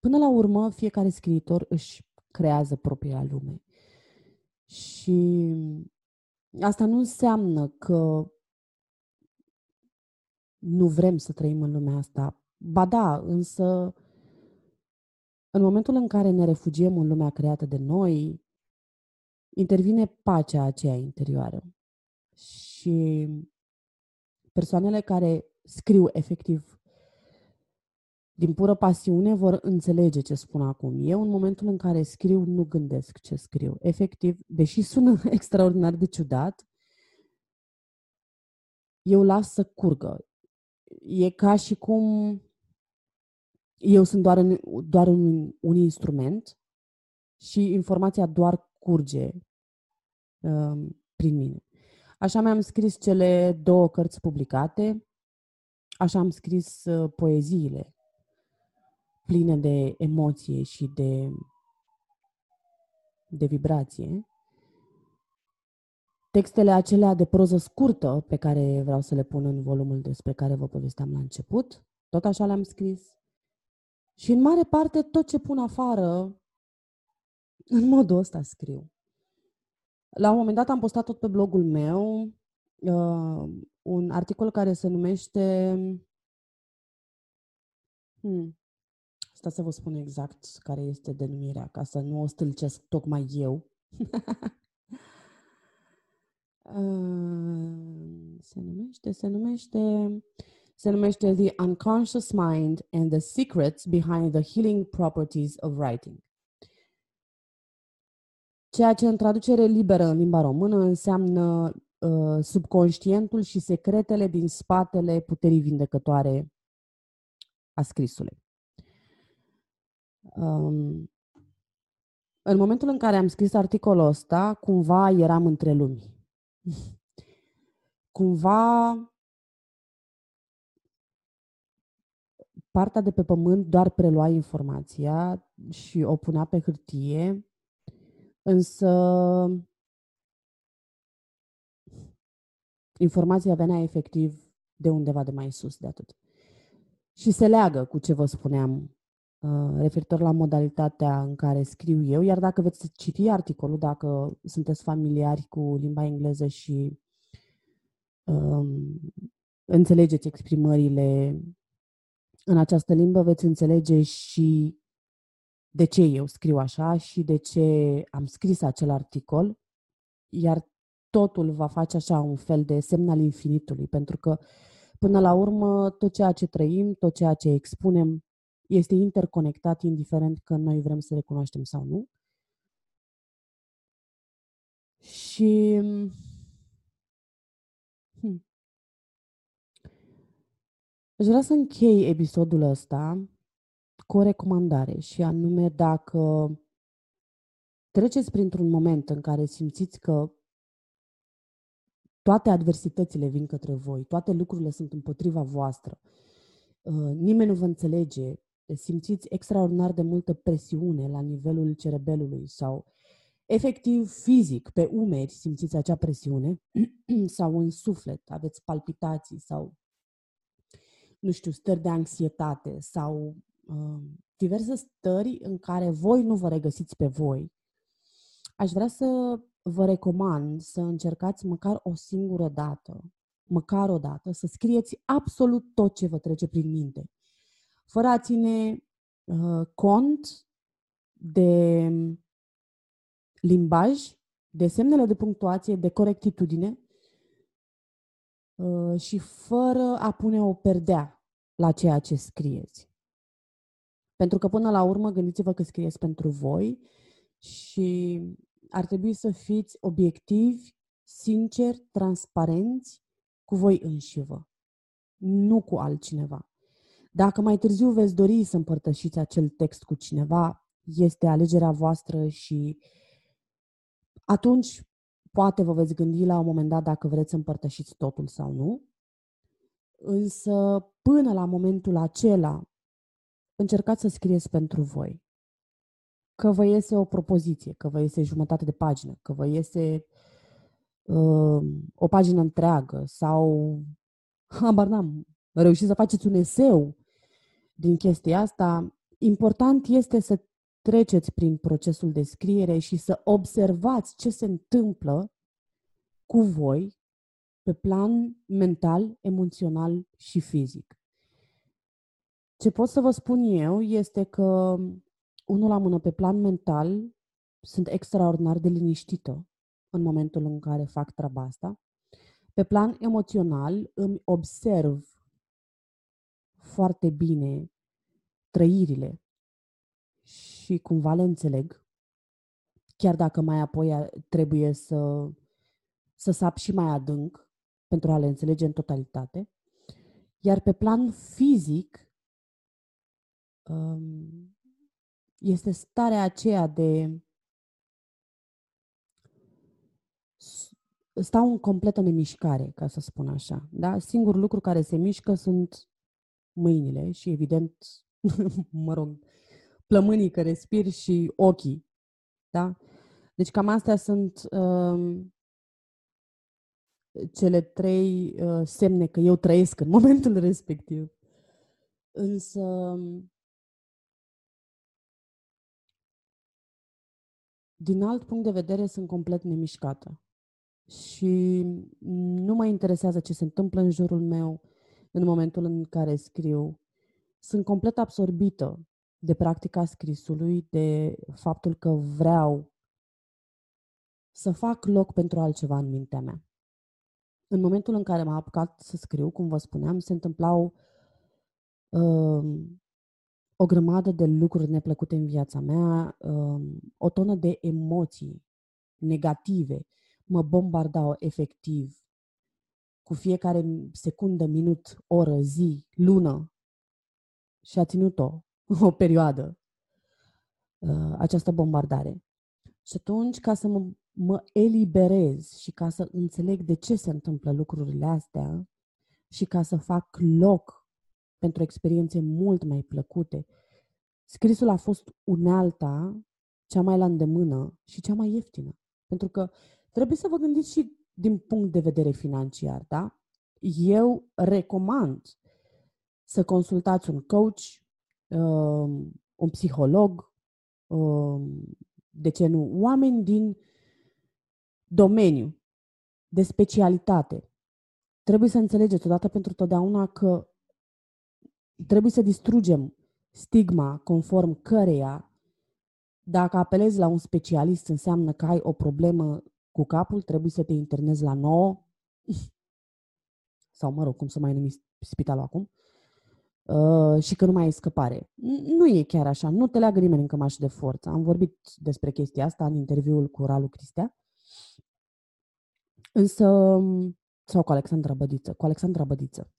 până 0.00 0.18
la 0.18 0.28
urmă, 0.28 0.70
fiecare 0.70 1.08
scriitor 1.08 1.66
își 1.68 2.04
creează 2.30 2.76
propria 2.76 3.22
lume. 3.22 3.62
Și 4.66 5.56
asta 6.60 6.86
nu 6.86 6.98
înseamnă 6.98 7.68
că 7.68 8.30
nu 10.58 10.86
vrem 10.86 11.16
să 11.16 11.32
trăim 11.32 11.62
în 11.62 11.72
lumea 11.72 11.96
asta. 11.96 12.40
Ba 12.56 12.86
da, 12.86 13.18
însă 13.18 13.94
în 15.50 15.62
momentul 15.62 15.94
în 15.94 16.08
care 16.08 16.30
ne 16.30 16.44
refugiem 16.44 16.98
în 16.98 17.06
lumea 17.06 17.30
creată 17.30 17.66
de 17.66 17.76
noi, 17.76 18.44
intervine 19.56 20.06
pacea 20.06 20.62
aceea 20.62 20.94
interioară. 20.94 21.62
Și 22.34 23.28
persoanele 24.52 25.00
care 25.00 25.44
scriu 25.62 26.08
efectiv 26.12 26.75
din 28.38 28.54
pură 28.54 28.74
pasiune 28.74 29.34
vor 29.34 29.58
înțelege 29.62 30.20
ce 30.20 30.34
spun 30.34 30.62
acum. 30.62 30.94
Eu, 31.00 31.22
în 31.22 31.28
momentul 31.28 31.66
în 31.68 31.76
care 31.76 32.02
scriu, 32.02 32.44
nu 32.44 32.64
gândesc 32.64 33.20
ce 33.20 33.36
scriu. 33.36 33.76
Efectiv, 33.80 34.38
deși 34.46 34.82
sună 34.82 35.20
extraordinar 35.30 35.94
de 35.94 36.06
ciudat, 36.06 36.66
eu 39.02 39.22
las 39.22 39.52
să 39.52 39.64
curgă. 39.64 40.26
E 41.02 41.30
ca 41.30 41.56
și 41.56 41.74
cum 41.74 42.02
eu 43.76 44.04
sunt 44.04 44.22
doar, 44.22 44.36
în, 44.36 44.58
doar 44.88 45.06
un, 45.08 45.52
un 45.60 45.76
instrument 45.76 46.58
și 47.40 47.72
informația 47.72 48.26
doar 48.26 48.70
curge 48.78 49.30
um, 50.40 51.02
prin 51.16 51.36
mine. 51.36 51.64
Așa 52.18 52.40
mi-am 52.40 52.60
scris 52.60 53.00
cele 53.00 53.52
două 53.52 53.88
cărți 53.88 54.20
publicate, 54.20 55.06
așa 55.98 56.18
am 56.18 56.30
scris 56.30 56.84
uh, 56.84 57.12
poeziile 57.16 57.95
pline 59.26 59.56
de 59.56 59.94
emoție 59.98 60.62
și 60.62 60.90
de, 60.94 61.28
de 63.28 63.46
vibrație. 63.46 64.26
Textele 66.30 66.70
acelea 66.70 67.14
de 67.14 67.24
proză 67.24 67.56
scurtă 67.56 68.24
pe 68.28 68.36
care 68.36 68.82
vreau 68.82 69.00
să 69.00 69.14
le 69.14 69.22
pun 69.22 69.44
în 69.44 69.62
volumul 69.62 70.00
despre 70.00 70.32
care 70.32 70.54
vă 70.54 70.68
povesteam 70.68 71.12
la 71.12 71.18
început, 71.18 71.82
tot 72.08 72.24
așa 72.24 72.46
le-am 72.46 72.62
scris. 72.62 73.14
Și 74.14 74.32
în 74.32 74.40
mare 74.40 74.62
parte 74.62 75.02
tot 75.02 75.26
ce 75.26 75.38
pun 75.38 75.58
afară, 75.58 76.36
în 77.68 77.88
modul 77.88 78.16
ăsta 78.16 78.42
scriu. 78.42 78.90
La 80.08 80.30
un 80.30 80.36
moment 80.36 80.56
dat 80.56 80.68
am 80.68 80.80
postat 80.80 81.04
tot 81.04 81.18
pe 81.18 81.26
blogul 81.26 81.64
meu 81.64 82.22
uh, 82.80 83.50
un 83.82 84.10
articol 84.10 84.50
care 84.50 84.72
se 84.72 84.88
numește 84.88 85.74
hmm, 88.20 88.58
Asta 89.46 89.58
să 89.58 89.64
vă 89.64 89.70
spun 89.70 89.94
exact 89.94 90.44
care 90.58 90.80
este 90.80 91.12
denumirea, 91.12 91.66
ca 91.66 91.82
să 91.82 92.00
nu 92.00 92.20
o 92.20 92.26
stâlcesc 92.26 92.82
tocmai 92.88 93.26
eu. 93.30 93.64
Uh, 96.66 98.36
se 98.40 98.60
numește, 98.60 99.12
se 99.12 99.26
numește, 99.26 99.78
se 100.74 100.90
numește 100.90 101.34
The 101.34 101.54
Unconscious 101.62 102.32
Mind 102.32 102.86
and 102.90 103.10
the 103.10 103.18
Secrets 103.18 103.86
Behind 103.86 104.32
the 104.32 104.52
Healing 104.52 104.84
Properties 104.84 105.54
of 105.60 105.76
Writing. 105.76 106.18
Ceea 108.68 108.94
ce 108.94 109.06
în 109.06 109.16
traducere 109.16 109.64
liberă 109.64 110.04
în 110.04 110.16
limba 110.16 110.40
română 110.40 110.76
înseamnă 110.76 111.74
uh, 111.98 112.44
subconștientul 112.44 113.42
și 113.42 113.58
secretele 113.58 114.26
din 114.26 114.48
spatele 114.48 115.20
puterii 115.20 115.60
vindecătoare 115.60 116.52
a 117.72 117.82
scrisului. 117.82 118.44
Um, 120.34 121.10
în 122.42 122.56
momentul 122.56 122.88
în 122.88 122.98
care 122.98 123.16
am 123.16 123.26
scris 123.26 123.54
articolul 123.54 124.06
ăsta, 124.06 124.54
cumva 124.54 125.10
eram 125.10 125.46
între 125.46 125.72
lumi. 125.72 126.14
cumva 128.18 128.94
partea 132.70 133.00
de 133.00 133.10
pe 133.10 133.24
pământ 133.24 133.66
doar 133.66 133.90
prelua 133.90 134.28
informația 134.28 135.46
și 135.70 136.02
o 136.02 136.16
punea 136.16 136.44
pe 136.44 136.60
hârtie, 136.60 137.46
însă 138.42 138.88
informația 142.98 143.54
venea 143.54 143.82
efectiv 143.82 144.52
de 144.76 144.90
undeva 144.90 145.22
de 145.22 145.30
mai 145.30 145.52
sus 145.52 145.76
de 145.76 145.86
atât. 145.86 146.16
Și 147.12 147.30
se 147.30 147.46
leagă 147.46 147.84
cu 147.84 147.98
ce 147.98 148.12
vă 148.12 148.26
spuneam 148.26 148.70
Uh, 148.80 148.95
referitor 149.76 150.20
la 150.20 150.30
modalitatea 150.30 151.22
în 151.22 151.34
care 151.34 151.62
scriu 151.62 152.02
eu, 152.02 152.20
iar 152.20 152.38
dacă 152.38 152.62
veți 152.62 152.92
citi 152.92 153.28
articolul, 153.28 153.78
dacă 153.78 154.38
sunteți 154.44 154.82
familiari 154.82 155.46
cu 155.48 155.76
limba 155.80 156.04
engleză 156.04 156.46
și 156.46 156.98
um, 158.24 159.00
înțelegeți 159.64 160.26
exprimările 160.26 161.40
în 162.44 162.58
această 162.58 162.94
limbă, 162.94 163.22
veți 163.22 163.44
înțelege 163.44 164.02
și 164.02 164.78
de 165.70 165.84
ce 165.84 166.02
eu 166.02 166.26
scriu 166.26 166.56
așa 166.56 166.96
și 166.96 167.22
de 167.22 167.36
ce 167.36 168.02
am 168.10 168.26
scris 168.26 168.62
acel 168.62 168.90
articol, 168.90 169.58
iar 170.28 170.68
totul 171.10 171.52
va 171.52 171.66
face 171.66 171.96
așa 171.96 172.20
un 172.20 172.36
fel 172.36 172.64
de 172.64 172.80
semn 172.80 173.08
al 173.08 173.18
infinitului, 173.18 173.86
pentru 173.86 174.16
că 174.16 174.38
până 174.98 175.20
la 175.20 175.32
urmă 175.32 175.90
tot 175.90 176.12
ceea 176.12 176.32
ce 176.32 176.46
trăim, 176.46 176.94
tot 176.94 177.14
ceea 177.14 177.34
ce 177.34 177.48
expunem, 177.48 178.24
este 178.68 178.94
interconectat, 178.94 179.82
indiferent 179.82 180.38
că 180.38 180.56
noi 180.56 180.80
vrem 180.80 181.00
să 181.00 181.14
recunoaștem 181.14 181.64
sau 181.64 181.84
nu. 181.84 182.08
Și 185.00 185.80
hmm, 188.20 188.44
aș 191.16 191.26
vrea 191.26 191.42
să 191.42 191.52
închei 191.52 192.08
episodul 192.08 192.62
ăsta 192.62 193.28
cu 194.06 194.16
o 194.18 194.22
recomandare 194.22 194.98
și 194.98 195.22
anume 195.22 195.68
dacă 195.68 196.50
treceți 197.90 198.30
printr-un 198.30 198.68
moment 198.70 199.10
în 199.10 199.20
care 199.20 199.44
simțiți 199.44 200.00
că 200.00 200.30
toate 202.22 202.50
adversitățile 202.50 203.28
vin 203.28 203.46
către 203.46 203.74
voi, 203.74 204.04
toate 204.04 204.32
lucrurile 204.32 204.70
sunt 204.70 204.92
împotriva 204.92 205.42
voastră, 205.42 205.98
uh, 206.82 207.14
nimeni 207.14 207.50
nu 207.50 207.54
vă 207.54 207.64
înțelege, 207.64 208.34
simțiți 208.74 209.26
extraordinar 209.30 209.92
de 209.92 210.02
multă 210.02 210.32
presiune 210.32 211.08
la 211.08 211.20
nivelul 211.20 211.72
cerebelului 211.72 212.48
sau 212.48 212.86
efectiv 213.46 214.10
fizic, 214.10 214.70
pe 214.70 214.88
umeri 214.92 215.30
simțiți 215.30 215.76
acea 215.76 215.96
presiune 215.96 216.60
sau 217.26 217.58
în 217.58 217.70
suflet, 217.70 218.30
aveți 218.30 218.64
palpitații 218.64 219.38
sau 219.38 219.74
nu 221.18 221.30
știu, 221.30 221.50
stări 221.50 221.80
de 221.80 221.88
anxietate 221.88 222.80
sau 222.80 223.36
uh, 223.66 224.00
diverse 224.36 224.74
stări 224.74 225.38
în 225.42 225.58
care 225.58 225.90
voi 225.90 226.22
nu 226.22 226.36
vă 226.36 226.48
regăsiți 226.48 226.96
pe 226.96 227.06
voi, 227.06 227.52
aș 228.56 228.70
vrea 228.70 228.88
să 228.88 229.40
vă 229.62 229.84
recomand 229.84 230.60
să 230.60 230.80
încercați 230.80 231.46
măcar 231.46 231.80
o 231.82 231.94
singură 231.94 232.48
dată, 232.48 233.04
măcar 233.44 233.88
o 233.88 233.98
dată, 233.98 234.32
să 234.32 234.46
scrieți 234.46 235.00
absolut 235.04 235.74
tot 235.74 235.94
ce 235.94 236.06
vă 236.06 236.18
trece 236.18 236.46
prin 236.46 236.70
minte 236.70 237.10
fără 237.86 238.06
a 238.06 238.18
ține 238.18 238.82
uh, 239.24 239.66
cont 239.74 240.46
de 241.12 241.90
limbaj, 243.40 244.00
de 244.50 244.66
semnele 244.66 245.04
de 245.04 245.14
punctuație, 245.14 245.76
de 245.76 245.88
corectitudine 245.88 246.78
uh, 248.54 249.00
și 249.00 249.18
fără 249.18 249.96
a 249.98 250.10
pune 250.12 250.42
o 250.42 250.54
perdea 250.54 251.20
la 251.54 251.72
ceea 251.72 251.98
ce 251.98 252.14
scrieți. 252.14 252.90
Pentru 254.16 254.38
că 254.38 254.48
până 254.48 254.70
la 254.70 254.82
urmă 254.82 255.10
gândiți-vă 255.10 255.52
că 255.52 255.62
scrieți 255.62 255.98
pentru 255.98 256.28
voi 256.28 256.80
și 257.38 258.20
ar 258.70 258.86
trebui 258.86 259.12
să 259.12 259.30
fiți 259.30 259.76
obiectivi, 259.80 260.74
sinceri, 261.02 261.86
transparenți 261.90 263.02
cu 263.44 263.56
voi 263.56 263.80
înșivă, 263.82 264.48
nu 265.16 265.62
cu 265.62 265.76
altcineva. 265.76 266.50
Dacă 267.16 267.40
mai 267.40 267.58
târziu 267.58 267.90
veți 267.90 268.14
dori 268.14 268.44
să 268.44 268.56
împărtășiți 268.56 269.18
acel 269.18 269.48
text 269.48 269.82
cu 269.82 269.94
cineva, 269.94 270.66
este 270.82 271.26
alegerea 271.26 271.70
voastră 271.70 272.26
și 272.26 272.78
atunci 274.24 274.82
poate 275.32 275.62
vă 275.62 275.72
veți 275.72 275.94
gândi 275.94 276.24
la 276.24 276.38
un 276.38 276.44
moment 276.44 276.68
dat 276.68 276.82
dacă 276.82 277.08
vreți 277.08 277.30
să 277.30 277.36
împărtășiți 277.36 277.94
totul 277.96 278.26
sau 278.26 278.52
nu. 278.52 278.82
Însă, 279.98 280.86
până 281.02 281.32
la 281.32 281.44
momentul 281.44 281.96
acela, 281.96 282.62
încercați 283.54 284.00
să 284.00 284.08
scrieți 284.08 284.50
pentru 284.50 284.82
voi. 284.82 285.22
Că 286.34 286.50
vă 286.50 286.64
iese 286.64 286.96
o 286.96 287.04
propoziție, 287.04 287.72
că 287.72 287.88
vă 287.88 288.00
iese 288.00 288.22
jumătate 288.22 288.64
de 288.64 288.72
pagină, 288.72 289.18
că 289.22 289.32
vă 289.32 289.46
iese 289.46 290.04
uh, 291.02 291.66
o 291.94 292.08
pagină 292.08 292.40
întreagă 292.40 293.02
sau, 293.06 293.80
habar 294.46 294.86
n-am, 294.86 295.26
reușiți 295.52 295.86
să 295.86 295.94
faceți 295.94 296.26
un 296.26 296.34
eseu 296.34 296.96
din 297.78 297.96
chestia 297.96 298.40
asta, 298.40 298.94
important 299.18 299.86
este 299.86 300.20
să 300.20 300.40
treceți 300.82 301.32
prin 301.32 301.56
procesul 301.56 302.12
de 302.12 302.22
scriere 302.22 302.78
și 302.78 302.96
să 302.96 303.20
observați 303.24 304.16
ce 304.16 304.30
se 304.30 304.44
întâmplă 304.44 305.32
cu 306.26 306.40
voi 306.40 306.98
pe 307.62 307.72
plan 307.72 308.36
mental, 308.46 309.18
emoțional 309.20 310.08
și 310.16 310.40
fizic. 310.40 310.98
Ce 312.56 312.70
pot 312.70 312.88
să 312.88 313.00
vă 313.00 313.10
spun 313.10 313.42
eu 313.42 313.82
este 313.82 314.24
că, 314.24 314.78
unul 315.44 315.68
la 315.68 315.78
mână, 315.78 315.98
pe 315.98 316.10
plan 316.10 316.40
mental, 316.40 317.14
sunt 317.60 317.88
extraordinar 317.88 318.58
de 318.58 318.68
liniștită 318.68 319.46
în 319.90 320.02
momentul 320.02 320.44
în 320.44 320.60
care 320.60 320.84
fac 320.84 321.10
treaba 321.10 321.42
asta. 321.42 321.80
Pe 322.54 322.64
plan 322.64 322.96
emoțional, 323.00 323.90
îmi 323.94 324.20
observ 324.24 325.15
foarte 326.76 327.10
bine 327.10 327.72
trăirile 328.50 329.22
și 330.22 330.78
cumva 330.78 331.14
le 331.14 331.22
înțeleg, 331.22 331.84
chiar 332.96 333.16
dacă 333.16 333.40
mai 333.40 333.60
apoi 333.60 334.08
trebuie 334.28 334.72
să, 334.72 335.30
să 336.14 336.30
sap 336.30 336.56
și 336.56 336.72
mai 336.72 336.94
adânc 336.94 337.48
pentru 337.86 338.12
a 338.12 338.18
le 338.18 338.26
înțelege 338.26 338.64
în 338.64 338.72
totalitate. 338.72 339.50
Iar 340.40 340.60
pe 340.60 340.72
plan 340.72 341.10
fizic, 341.10 342.10
um, 343.68 344.56
este 345.38 345.70
starea 345.70 346.22
aceea 346.22 346.66
de 346.66 347.20
stau 351.12 351.50
în 351.50 351.58
completă 351.58 352.00
nemișcare, 352.00 352.70
ca 352.74 352.86
să 352.86 353.00
spun 353.00 353.28
așa. 353.28 353.68
Da? 353.70 353.98
Singurul 353.98 354.40
lucru 354.40 354.60
care 354.60 354.80
se 354.80 354.96
mișcă 354.96 355.34
sunt 355.34 355.88
mâinile 356.56 357.10
și, 357.10 357.30
evident, 357.30 357.74
mă 358.86 358.94
rog, 358.94 359.18
plămânii 359.86 360.30
că 360.30 360.42
respir 360.42 360.90
și 360.90 361.32
ochii. 361.36 361.86
Da? 362.50 362.76
Deci 363.34 363.50
cam 363.50 363.68
astea 363.68 363.96
sunt 363.96 364.42
uh, 364.50 365.26
cele 367.32 367.60
trei 367.60 368.34
uh, 368.40 368.66
semne 368.66 369.06
că 369.06 369.20
eu 369.20 369.36
trăiesc 369.36 369.80
în 369.80 369.88
momentul 369.96 370.38
respectiv. 370.38 371.10
Însă, 372.10 372.96
din 377.76 378.02
alt 378.02 378.24
punct 378.24 378.44
de 378.44 378.50
vedere, 378.50 378.86
sunt 378.86 379.06
complet 379.06 379.42
nemișcată. 379.42 380.20
Și 380.88 381.62
nu 382.46 382.54
mă 382.54 382.66
interesează 382.66 383.20
ce 383.20 383.32
se 383.32 383.44
întâmplă 383.44 383.80
în 383.80 383.90
jurul 383.90 384.20
meu 384.20 384.60
în 385.16 385.24
momentul 385.24 385.64
în 385.64 385.84
care 385.84 386.16
scriu. 386.16 386.80
Sunt 387.38 387.64
complet 387.64 387.98
absorbită 387.98 388.86
de 389.18 389.34
practica 389.34 389.84
scrisului, 389.84 390.66
de 390.70 391.16
faptul 391.34 391.74
că 391.74 391.90
vreau 391.90 392.72
să 394.30 394.52
fac 394.52 394.84
loc 394.84 395.12
pentru 395.12 395.40
altceva 395.40 395.78
în 395.78 395.88
mintea 395.88 396.20
mea. 396.20 396.44
În 397.48 397.60
momentul 397.60 397.94
în 397.94 398.02
care 398.02 398.22
m-am 398.22 398.34
apucat 398.34 398.80
să 398.80 398.96
scriu, 398.96 399.30
cum 399.30 399.48
vă 399.48 399.56
spuneam, 399.56 399.98
se 399.98 400.12
întâmplau 400.12 400.74
uh, 401.88 402.66
o 403.56 403.66
grămadă 403.66 404.10
de 404.10 404.24
lucruri 404.24 404.70
neplăcute 404.70 405.14
în 405.14 405.26
viața 405.26 405.60
mea, 405.60 406.16
uh, 406.18 406.60
o 406.96 407.10
tonă 407.10 407.34
de 407.34 407.58
emoții 407.60 408.44
negative 408.96 409.86
mă 410.24 410.42
bombardau 410.42 411.16
efectiv 411.18 412.05
cu 413.06 413.14
fiecare 413.14 413.64
secundă, 413.92 414.46
minut, 414.46 414.96
oră, 415.06 415.40
zi, 415.40 415.86
lună 415.90 416.52
și 417.60 417.78
a 417.78 417.84
ținut-o 417.84 418.42
o 418.80 418.90
perioadă 418.90 419.58
uh, 420.78 421.14
această 421.18 421.50
bombardare. 421.50 422.24
Și 422.82 422.96
atunci, 422.96 423.40
ca 423.40 423.54
să 423.54 423.68
mă, 423.68 423.90
mă 424.12 424.44
eliberez 424.52 425.52
și 425.52 425.70
ca 425.70 425.88
să 425.88 426.08
înțeleg 426.12 426.62
de 426.62 426.74
ce 426.74 426.96
se 426.96 427.10
întâmplă 427.10 427.52
lucrurile 427.52 428.06
astea 428.06 428.68
și 429.28 429.44
ca 429.44 429.62
să 429.62 429.76
fac 429.76 430.16
loc 430.38 430.86
pentru 431.38 431.62
experiențe 431.62 432.20
mult 432.20 432.64
mai 432.64 432.82
plăcute, 432.82 433.46
scrisul 434.24 434.68
a 434.68 434.76
fost 434.76 435.14
unealta 435.24 436.20
cea 436.66 436.82
mai 436.82 436.98
la 436.98 437.04
îndemână 437.04 437.78
și 437.84 438.00
cea 438.00 438.14
mai 438.14 438.30
ieftină. 438.30 438.78
Pentru 439.06 439.28
că 439.28 439.50
trebuie 439.90 440.16
să 440.16 440.28
vă 440.28 440.36
gândiți 440.36 440.72
și 440.72 440.95
din 441.18 441.38
punct 441.38 441.72
de 441.72 441.80
vedere 441.80 442.10
financiar, 442.10 442.84
da? 442.88 443.18
Eu 443.78 444.24
recomand 444.34 445.22
să 446.24 446.44
consultați 446.44 447.10
un 447.10 447.20
coach, 447.20 447.60
um, 448.26 449.12
un 449.34 449.48
psiholog, 449.50 450.32
um, 450.86 451.76
de 452.10 452.28
ce 452.28 452.46
nu, 452.46 452.70
oameni 452.72 453.24
din 453.24 453.56
domeniu, 454.86 455.56
de 456.28 456.42
specialitate. 456.42 457.50
Trebuie 458.22 458.48
să 458.48 458.58
înțelegeți 458.58 459.06
odată 459.06 459.28
pentru 459.28 459.52
totdeauna 459.54 460.06
că 460.06 460.48
trebuie 461.86 462.10
să 462.10 462.22
distrugem 462.22 462.94
stigma 463.30 463.98
conform 463.98 464.62
căreia 464.62 465.30
dacă 466.22 466.56
apelezi 466.56 466.98
la 466.98 467.06
un 467.06 467.18
specialist 467.18 467.88
înseamnă 467.88 468.32
că 468.32 468.46
ai 468.46 468.60
o 468.62 468.72
problemă 468.72 469.42
cu 469.76 469.84
capul, 469.84 470.22
trebuie 470.22 470.50
să 470.50 470.62
te 470.62 470.72
internezi 470.72 471.22
la 471.22 471.34
9 471.34 471.82
sau, 473.70 473.92
mă 473.92 474.04
rog, 474.04 474.16
cum 474.16 474.28
să 474.28 474.38
mai 474.38 474.52
numi 474.52 474.82
spitalul 475.00 475.42
acum, 475.42 475.70
uh, 476.62 477.22
și 477.22 477.34
că 477.34 477.46
nu 477.46 477.52
mai 477.52 477.64
ai 477.64 477.72
scăpare. 477.72 478.30
Nu 478.76 478.86
e 478.86 479.02
chiar 479.02 479.26
așa, 479.26 479.48
nu 479.48 479.66
te 479.66 479.78
leagă 479.78 480.00
nimeni 480.00 480.20
în 480.20 480.26
cămașă 480.26 480.56
de 480.60 480.68
forță. 480.68 481.08
Am 481.08 481.22
vorbit 481.22 481.56
despre 481.76 482.10
chestia 482.10 482.44
asta 482.44 482.66
în 482.66 482.74
interviul 482.74 483.28
cu 483.28 483.44
Ralu 483.44 483.68
Cristea, 483.68 484.16
însă, 486.12 486.78
sau 487.44 487.62
cu 487.62 487.72
Alexandra 487.72 488.14
Bădiță, 488.14 488.52
cu 488.52 488.64
Alexandra 488.64 489.04
Bădiță. 489.04 489.50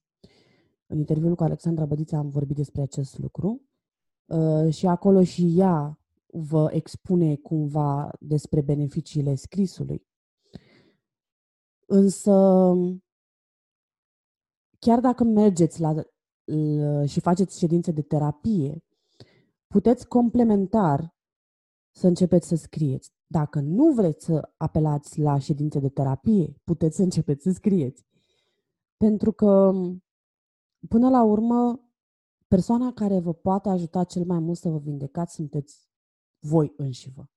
În 0.88 0.98
interviul 0.98 1.36
cu 1.36 1.44
Alexandra 1.44 1.86
Bădiță 1.86 2.16
am 2.16 2.30
vorbit 2.30 2.56
despre 2.56 2.82
acest 2.82 3.18
lucru 3.18 3.62
uh, 4.26 4.74
și 4.74 4.88
acolo 4.88 5.24
și 5.24 5.54
ea 5.60 6.00
vă 6.40 6.70
expune 6.72 7.36
cumva 7.36 8.12
despre 8.20 8.62
beneficiile 8.62 9.36
scrisului. 9.36 10.08
Însă, 11.86 12.74
chiar 14.80 15.00
dacă 15.00 15.24
mergeți 15.24 15.82
la, 15.82 15.94
la, 15.94 17.06
și 17.06 17.20
faceți 17.20 17.60
ședințe 17.60 17.92
de 17.92 18.02
terapie, 18.02 18.84
puteți 19.68 20.08
complementar 20.08 21.16
să 21.96 22.08
începeți 22.08 22.48
să 22.48 22.56
scrieți. 22.56 23.16
Dacă 23.28 23.60
nu 23.60 23.94
vreți 23.94 24.26
să 24.26 24.54
apelați 24.58 25.20
la 25.20 25.38
ședințe 25.38 25.80
de 25.80 25.90
terapie, 25.90 26.62
puteți 26.64 26.96
să 26.96 27.02
începeți 27.02 27.44
să 27.44 27.52
scrieți. 27.52 28.06
Pentru 28.98 29.32
că, 29.32 29.72
până 30.90 31.10
la 31.10 31.24
urmă, 31.24 31.82
persoana 32.48 32.94
care 32.94 33.20
vă 33.20 33.34
poate 33.34 33.70
ajuta 33.70 34.04
cel 34.04 34.26
mai 34.26 34.40
mult 34.40 34.58
să 34.58 34.70
vă 34.70 34.78
vindecați 34.78 35.34
sunteți 35.34 35.88
voi 36.40 36.74
înșivă. 36.78 37.30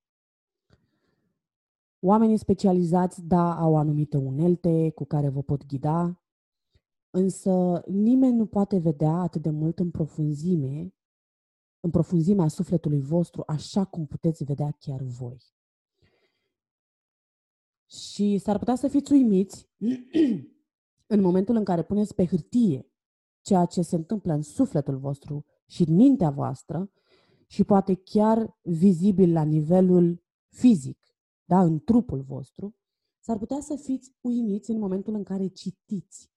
Oamenii 2.00 2.36
specializați, 2.36 3.26
da, 3.26 3.54
au 3.54 3.76
anumite 3.76 4.16
unelte 4.16 4.90
cu 4.90 5.04
care 5.04 5.28
vă 5.28 5.42
pot 5.42 5.66
ghida, 5.66 6.22
însă 7.10 7.82
nimeni 7.86 8.36
nu 8.36 8.46
poate 8.46 8.78
vedea 8.78 9.12
atât 9.12 9.42
de 9.42 9.50
mult 9.50 9.78
în 9.78 9.90
profunzime, 9.90 10.94
în 11.80 11.90
profunzimea 11.90 12.48
sufletului 12.48 13.00
vostru, 13.00 13.42
așa 13.46 13.84
cum 13.84 14.06
puteți 14.06 14.44
vedea 14.44 14.70
chiar 14.70 15.02
voi. 15.02 15.42
Și 17.86 18.38
s-ar 18.38 18.58
putea 18.58 18.74
să 18.74 18.88
fiți 18.88 19.12
uimiți 19.12 19.68
în 21.14 21.20
momentul 21.20 21.56
în 21.56 21.64
care 21.64 21.82
puneți 21.82 22.14
pe 22.14 22.26
hârtie 22.26 22.90
ceea 23.40 23.64
ce 23.64 23.82
se 23.82 23.96
întâmplă 23.96 24.32
în 24.32 24.42
sufletul 24.42 24.98
vostru 24.98 25.44
și 25.66 25.88
în 25.88 25.94
mintea 25.94 26.30
voastră 26.30 26.90
și 27.50 27.64
poate 27.64 27.94
chiar 27.94 28.58
vizibil 28.62 29.32
la 29.32 29.42
nivelul 29.42 30.22
fizic, 30.48 30.98
da, 31.44 31.62
în 31.62 31.80
trupul 31.84 32.22
vostru, 32.22 32.76
s-ar 33.20 33.38
putea 33.38 33.60
să 33.60 33.76
fiți 33.76 34.12
uimiți 34.20 34.70
în 34.70 34.78
momentul 34.78 35.14
în 35.14 35.22
care 35.22 35.46
citiți 35.46 36.30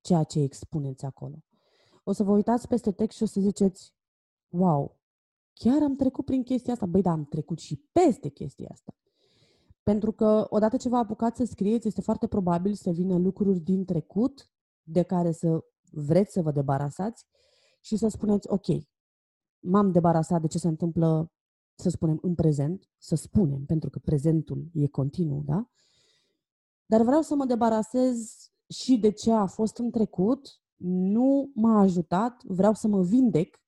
ceea 0.00 0.22
ce 0.22 0.40
expuneți 0.40 1.04
acolo. 1.04 1.44
O 2.04 2.12
să 2.12 2.22
vă 2.22 2.32
uitați 2.32 2.68
peste 2.68 2.92
text 2.92 3.16
și 3.16 3.22
o 3.22 3.26
să 3.26 3.40
ziceți, 3.40 3.94
wow, 4.48 5.00
chiar 5.52 5.82
am 5.82 5.96
trecut 5.96 6.24
prin 6.24 6.42
chestia 6.42 6.72
asta. 6.72 6.86
Băi, 6.86 7.02
da, 7.02 7.10
am 7.10 7.24
trecut 7.24 7.58
și 7.58 7.76
peste 7.92 8.28
chestia 8.28 8.68
asta. 8.70 8.96
Pentru 9.82 10.12
că 10.12 10.46
odată 10.48 10.76
ce 10.76 10.88
vă 10.88 10.96
apucați 10.96 11.36
să 11.36 11.44
scrieți, 11.44 11.86
este 11.86 12.00
foarte 12.00 12.26
probabil 12.26 12.74
să 12.74 12.90
vină 12.90 13.18
lucruri 13.18 13.60
din 13.60 13.84
trecut 13.84 14.50
de 14.82 15.02
care 15.02 15.32
să 15.32 15.64
vreți 15.90 16.32
să 16.32 16.42
vă 16.42 16.52
debarasați 16.52 17.26
și 17.80 17.96
să 17.96 18.08
spuneți, 18.08 18.50
ok, 18.50 18.66
m-am 19.62 19.92
debarasat 19.92 20.40
de 20.40 20.46
ce 20.46 20.58
se 20.58 20.68
întâmplă, 20.68 21.32
să 21.74 21.88
spunem, 21.88 22.18
în 22.22 22.34
prezent, 22.34 22.90
să 22.98 23.14
spunem, 23.14 23.64
pentru 23.64 23.90
că 23.90 23.98
prezentul 23.98 24.70
e 24.72 24.86
continuu, 24.86 25.42
da? 25.42 25.70
Dar 26.86 27.02
vreau 27.02 27.22
să 27.22 27.34
mă 27.34 27.44
debarasez 27.44 28.36
și 28.68 28.98
de 28.98 29.10
ce 29.10 29.32
a 29.32 29.46
fost 29.46 29.78
în 29.78 29.90
trecut, 29.90 30.60
nu 30.84 31.50
m-a 31.54 31.80
ajutat, 31.80 32.44
vreau 32.44 32.74
să 32.74 32.88
mă 32.88 33.02
vindec 33.02 33.62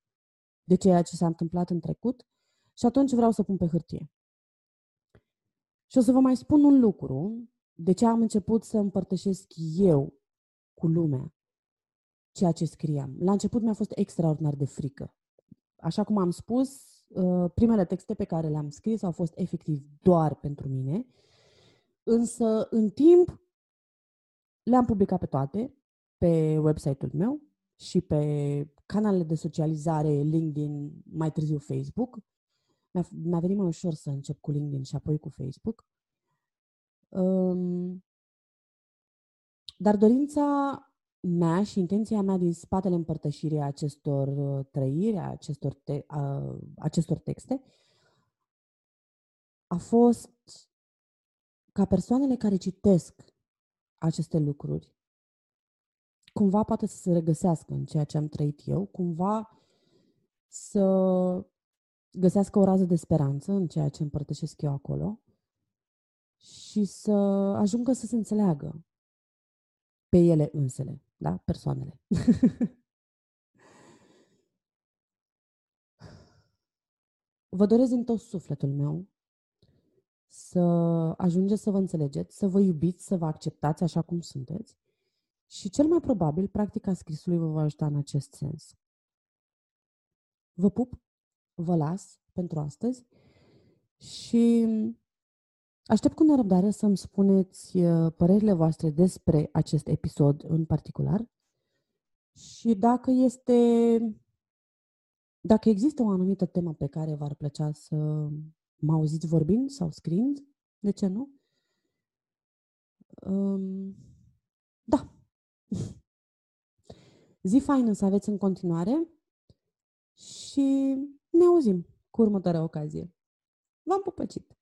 de 0.64 0.74
ceea 0.74 1.02
ce 1.02 1.16
s-a 1.16 1.26
întâmplat 1.26 1.70
în 1.70 1.80
trecut 1.80 2.26
și 2.72 2.86
atunci 2.86 3.12
vreau 3.12 3.30
să 3.30 3.42
pun 3.42 3.56
pe 3.56 3.66
hârtie. 3.66 4.10
Și 5.86 5.98
o 5.98 6.00
să 6.00 6.12
vă 6.12 6.20
mai 6.20 6.36
spun 6.36 6.64
un 6.64 6.80
lucru, 6.80 7.48
de 7.74 7.92
ce 7.92 8.06
am 8.06 8.20
început 8.20 8.64
să 8.64 8.78
împărtășesc 8.78 9.52
eu 9.76 10.14
cu 10.74 10.86
lumea 10.86 11.34
ceea 12.34 12.52
ce 12.52 12.64
scriam. 12.64 13.16
La 13.18 13.32
început 13.32 13.62
mi-a 13.62 13.72
fost 13.72 13.92
extraordinar 13.94 14.54
de 14.54 14.64
frică. 14.64 15.14
Așa 15.84 16.04
cum 16.04 16.18
am 16.18 16.30
spus, 16.30 16.82
uh, 17.08 17.50
primele 17.54 17.84
texte 17.84 18.14
pe 18.14 18.24
care 18.24 18.48
le-am 18.48 18.68
scris 18.68 19.02
au 19.02 19.10
fost 19.10 19.32
efectiv 19.36 19.82
doar 20.02 20.34
pentru 20.34 20.68
mine, 20.68 21.06
însă 22.02 22.66
în 22.70 22.90
timp 22.90 23.40
le-am 24.62 24.84
publicat 24.84 25.18
pe 25.18 25.26
toate, 25.26 25.74
pe 26.18 26.58
website-ul 26.58 27.10
meu 27.14 27.40
și 27.76 28.00
pe 28.00 28.22
canalele 28.86 29.24
de 29.24 29.34
socializare 29.34 30.08
LinkedIn, 30.08 31.02
mai 31.10 31.32
târziu 31.32 31.58
Facebook. 31.58 32.18
Mi-a, 32.90 33.06
mi-a 33.10 33.40
venit 33.40 33.56
mai 33.56 33.66
ușor 33.66 33.94
să 33.94 34.10
încep 34.10 34.40
cu 34.40 34.50
LinkedIn 34.50 34.82
și 34.82 34.96
apoi 34.96 35.18
cu 35.18 35.28
Facebook. 35.28 35.86
Um, 37.08 38.04
Dar 39.76 39.96
dorința 39.96 40.78
mea 41.26 41.64
și 41.64 41.78
intenția 41.78 42.22
mea 42.22 42.36
din 42.36 42.52
spatele 42.52 42.94
împărtășirii 42.94 43.60
acestor 43.60 44.28
uh, 44.28 44.66
trăiri, 44.70 45.18
acestor, 45.18 45.74
te- 45.74 46.04
a, 46.06 46.56
acestor 46.78 47.18
texte, 47.18 47.60
a 49.66 49.76
fost 49.76 50.30
ca 51.72 51.84
persoanele 51.84 52.36
care 52.36 52.56
citesc 52.56 53.24
aceste 53.98 54.38
lucruri 54.38 54.94
cumva 56.34 56.62
poate 56.62 56.86
să 56.86 56.96
se 56.96 57.12
regăsească 57.12 57.72
în 57.72 57.84
ceea 57.84 58.04
ce 58.04 58.16
am 58.16 58.28
trăit 58.28 58.66
eu, 58.66 58.84
cumva 58.84 59.50
să 60.46 61.46
găsească 62.10 62.58
o 62.58 62.64
rază 62.64 62.84
de 62.84 62.96
speranță 62.96 63.52
în 63.52 63.66
ceea 63.66 63.88
ce 63.88 64.02
împărtășesc 64.02 64.62
eu 64.62 64.72
acolo 64.72 65.20
și 66.36 66.84
să 66.84 67.12
ajungă 67.56 67.92
să 67.92 68.06
se 68.06 68.16
înțeleagă 68.16 68.84
pe 70.08 70.18
ele 70.18 70.48
însele, 70.52 71.03
da? 71.16 71.36
Persoanele. 71.36 72.00
Vă 77.56 77.66
doresc 77.66 77.90
din 77.90 78.04
tot 78.04 78.20
sufletul 78.20 78.68
meu 78.68 79.06
să 80.26 80.60
ajungeți 81.16 81.62
să 81.62 81.70
vă 81.70 81.78
înțelegeți, 81.78 82.36
să 82.36 82.48
vă 82.48 82.60
iubiți, 82.60 83.04
să 83.04 83.16
vă 83.16 83.26
acceptați 83.26 83.82
așa 83.82 84.02
cum 84.02 84.20
sunteți 84.20 84.76
și 85.46 85.70
cel 85.70 85.86
mai 85.86 86.00
probabil 86.00 86.48
practica 86.48 86.94
scrisului 86.94 87.38
vă 87.38 87.46
va 87.46 87.62
ajuta 87.62 87.86
în 87.86 87.96
acest 87.96 88.32
sens. 88.32 88.74
Vă 90.52 90.70
pup, 90.70 91.00
vă 91.54 91.76
las 91.76 92.18
pentru 92.32 92.58
astăzi 92.58 93.06
și 93.96 94.66
aștept 95.86 96.14
cu 96.14 96.24
nerăbdare 96.24 96.70
să-mi 96.70 96.96
spuneți 96.96 97.76
uh, 97.76 98.12
părerile 98.16 98.52
voastre 98.52 98.90
despre 98.90 99.48
acest 99.52 99.86
episod 99.86 100.44
în 100.48 100.64
particular 100.64 101.28
și 102.36 102.74
dacă 102.74 103.10
este 103.10 103.98
dacă 105.40 105.68
există 105.68 106.02
o 106.02 106.08
anumită 106.08 106.46
temă 106.46 106.74
pe 106.74 106.86
care 106.86 107.14
v-ar 107.14 107.34
plăcea 107.34 107.72
să 107.72 107.96
mă 108.76 108.92
auziți 108.92 109.26
vorbind 109.26 109.70
sau 109.70 109.90
scriind, 109.90 110.44
de 110.78 110.90
ce 110.90 111.06
nu? 111.06 111.30
Um, 113.26 113.96
da. 114.84 115.12
Zi 117.42 117.58
faină 117.58 117.92
să 117.92 118.04
aveți 118.04 118.28
în 118.28 118.38
continuare 118.38 119.08
și 120.14 120.96
ne 121.30 121.44
auzim 121.44 121.86
cu 122.10 122.22
următoarea 122.22 122.62
ocazie. 122.62 123.14
V-am 123.82 124.02
pupăcit! 124.02 124.53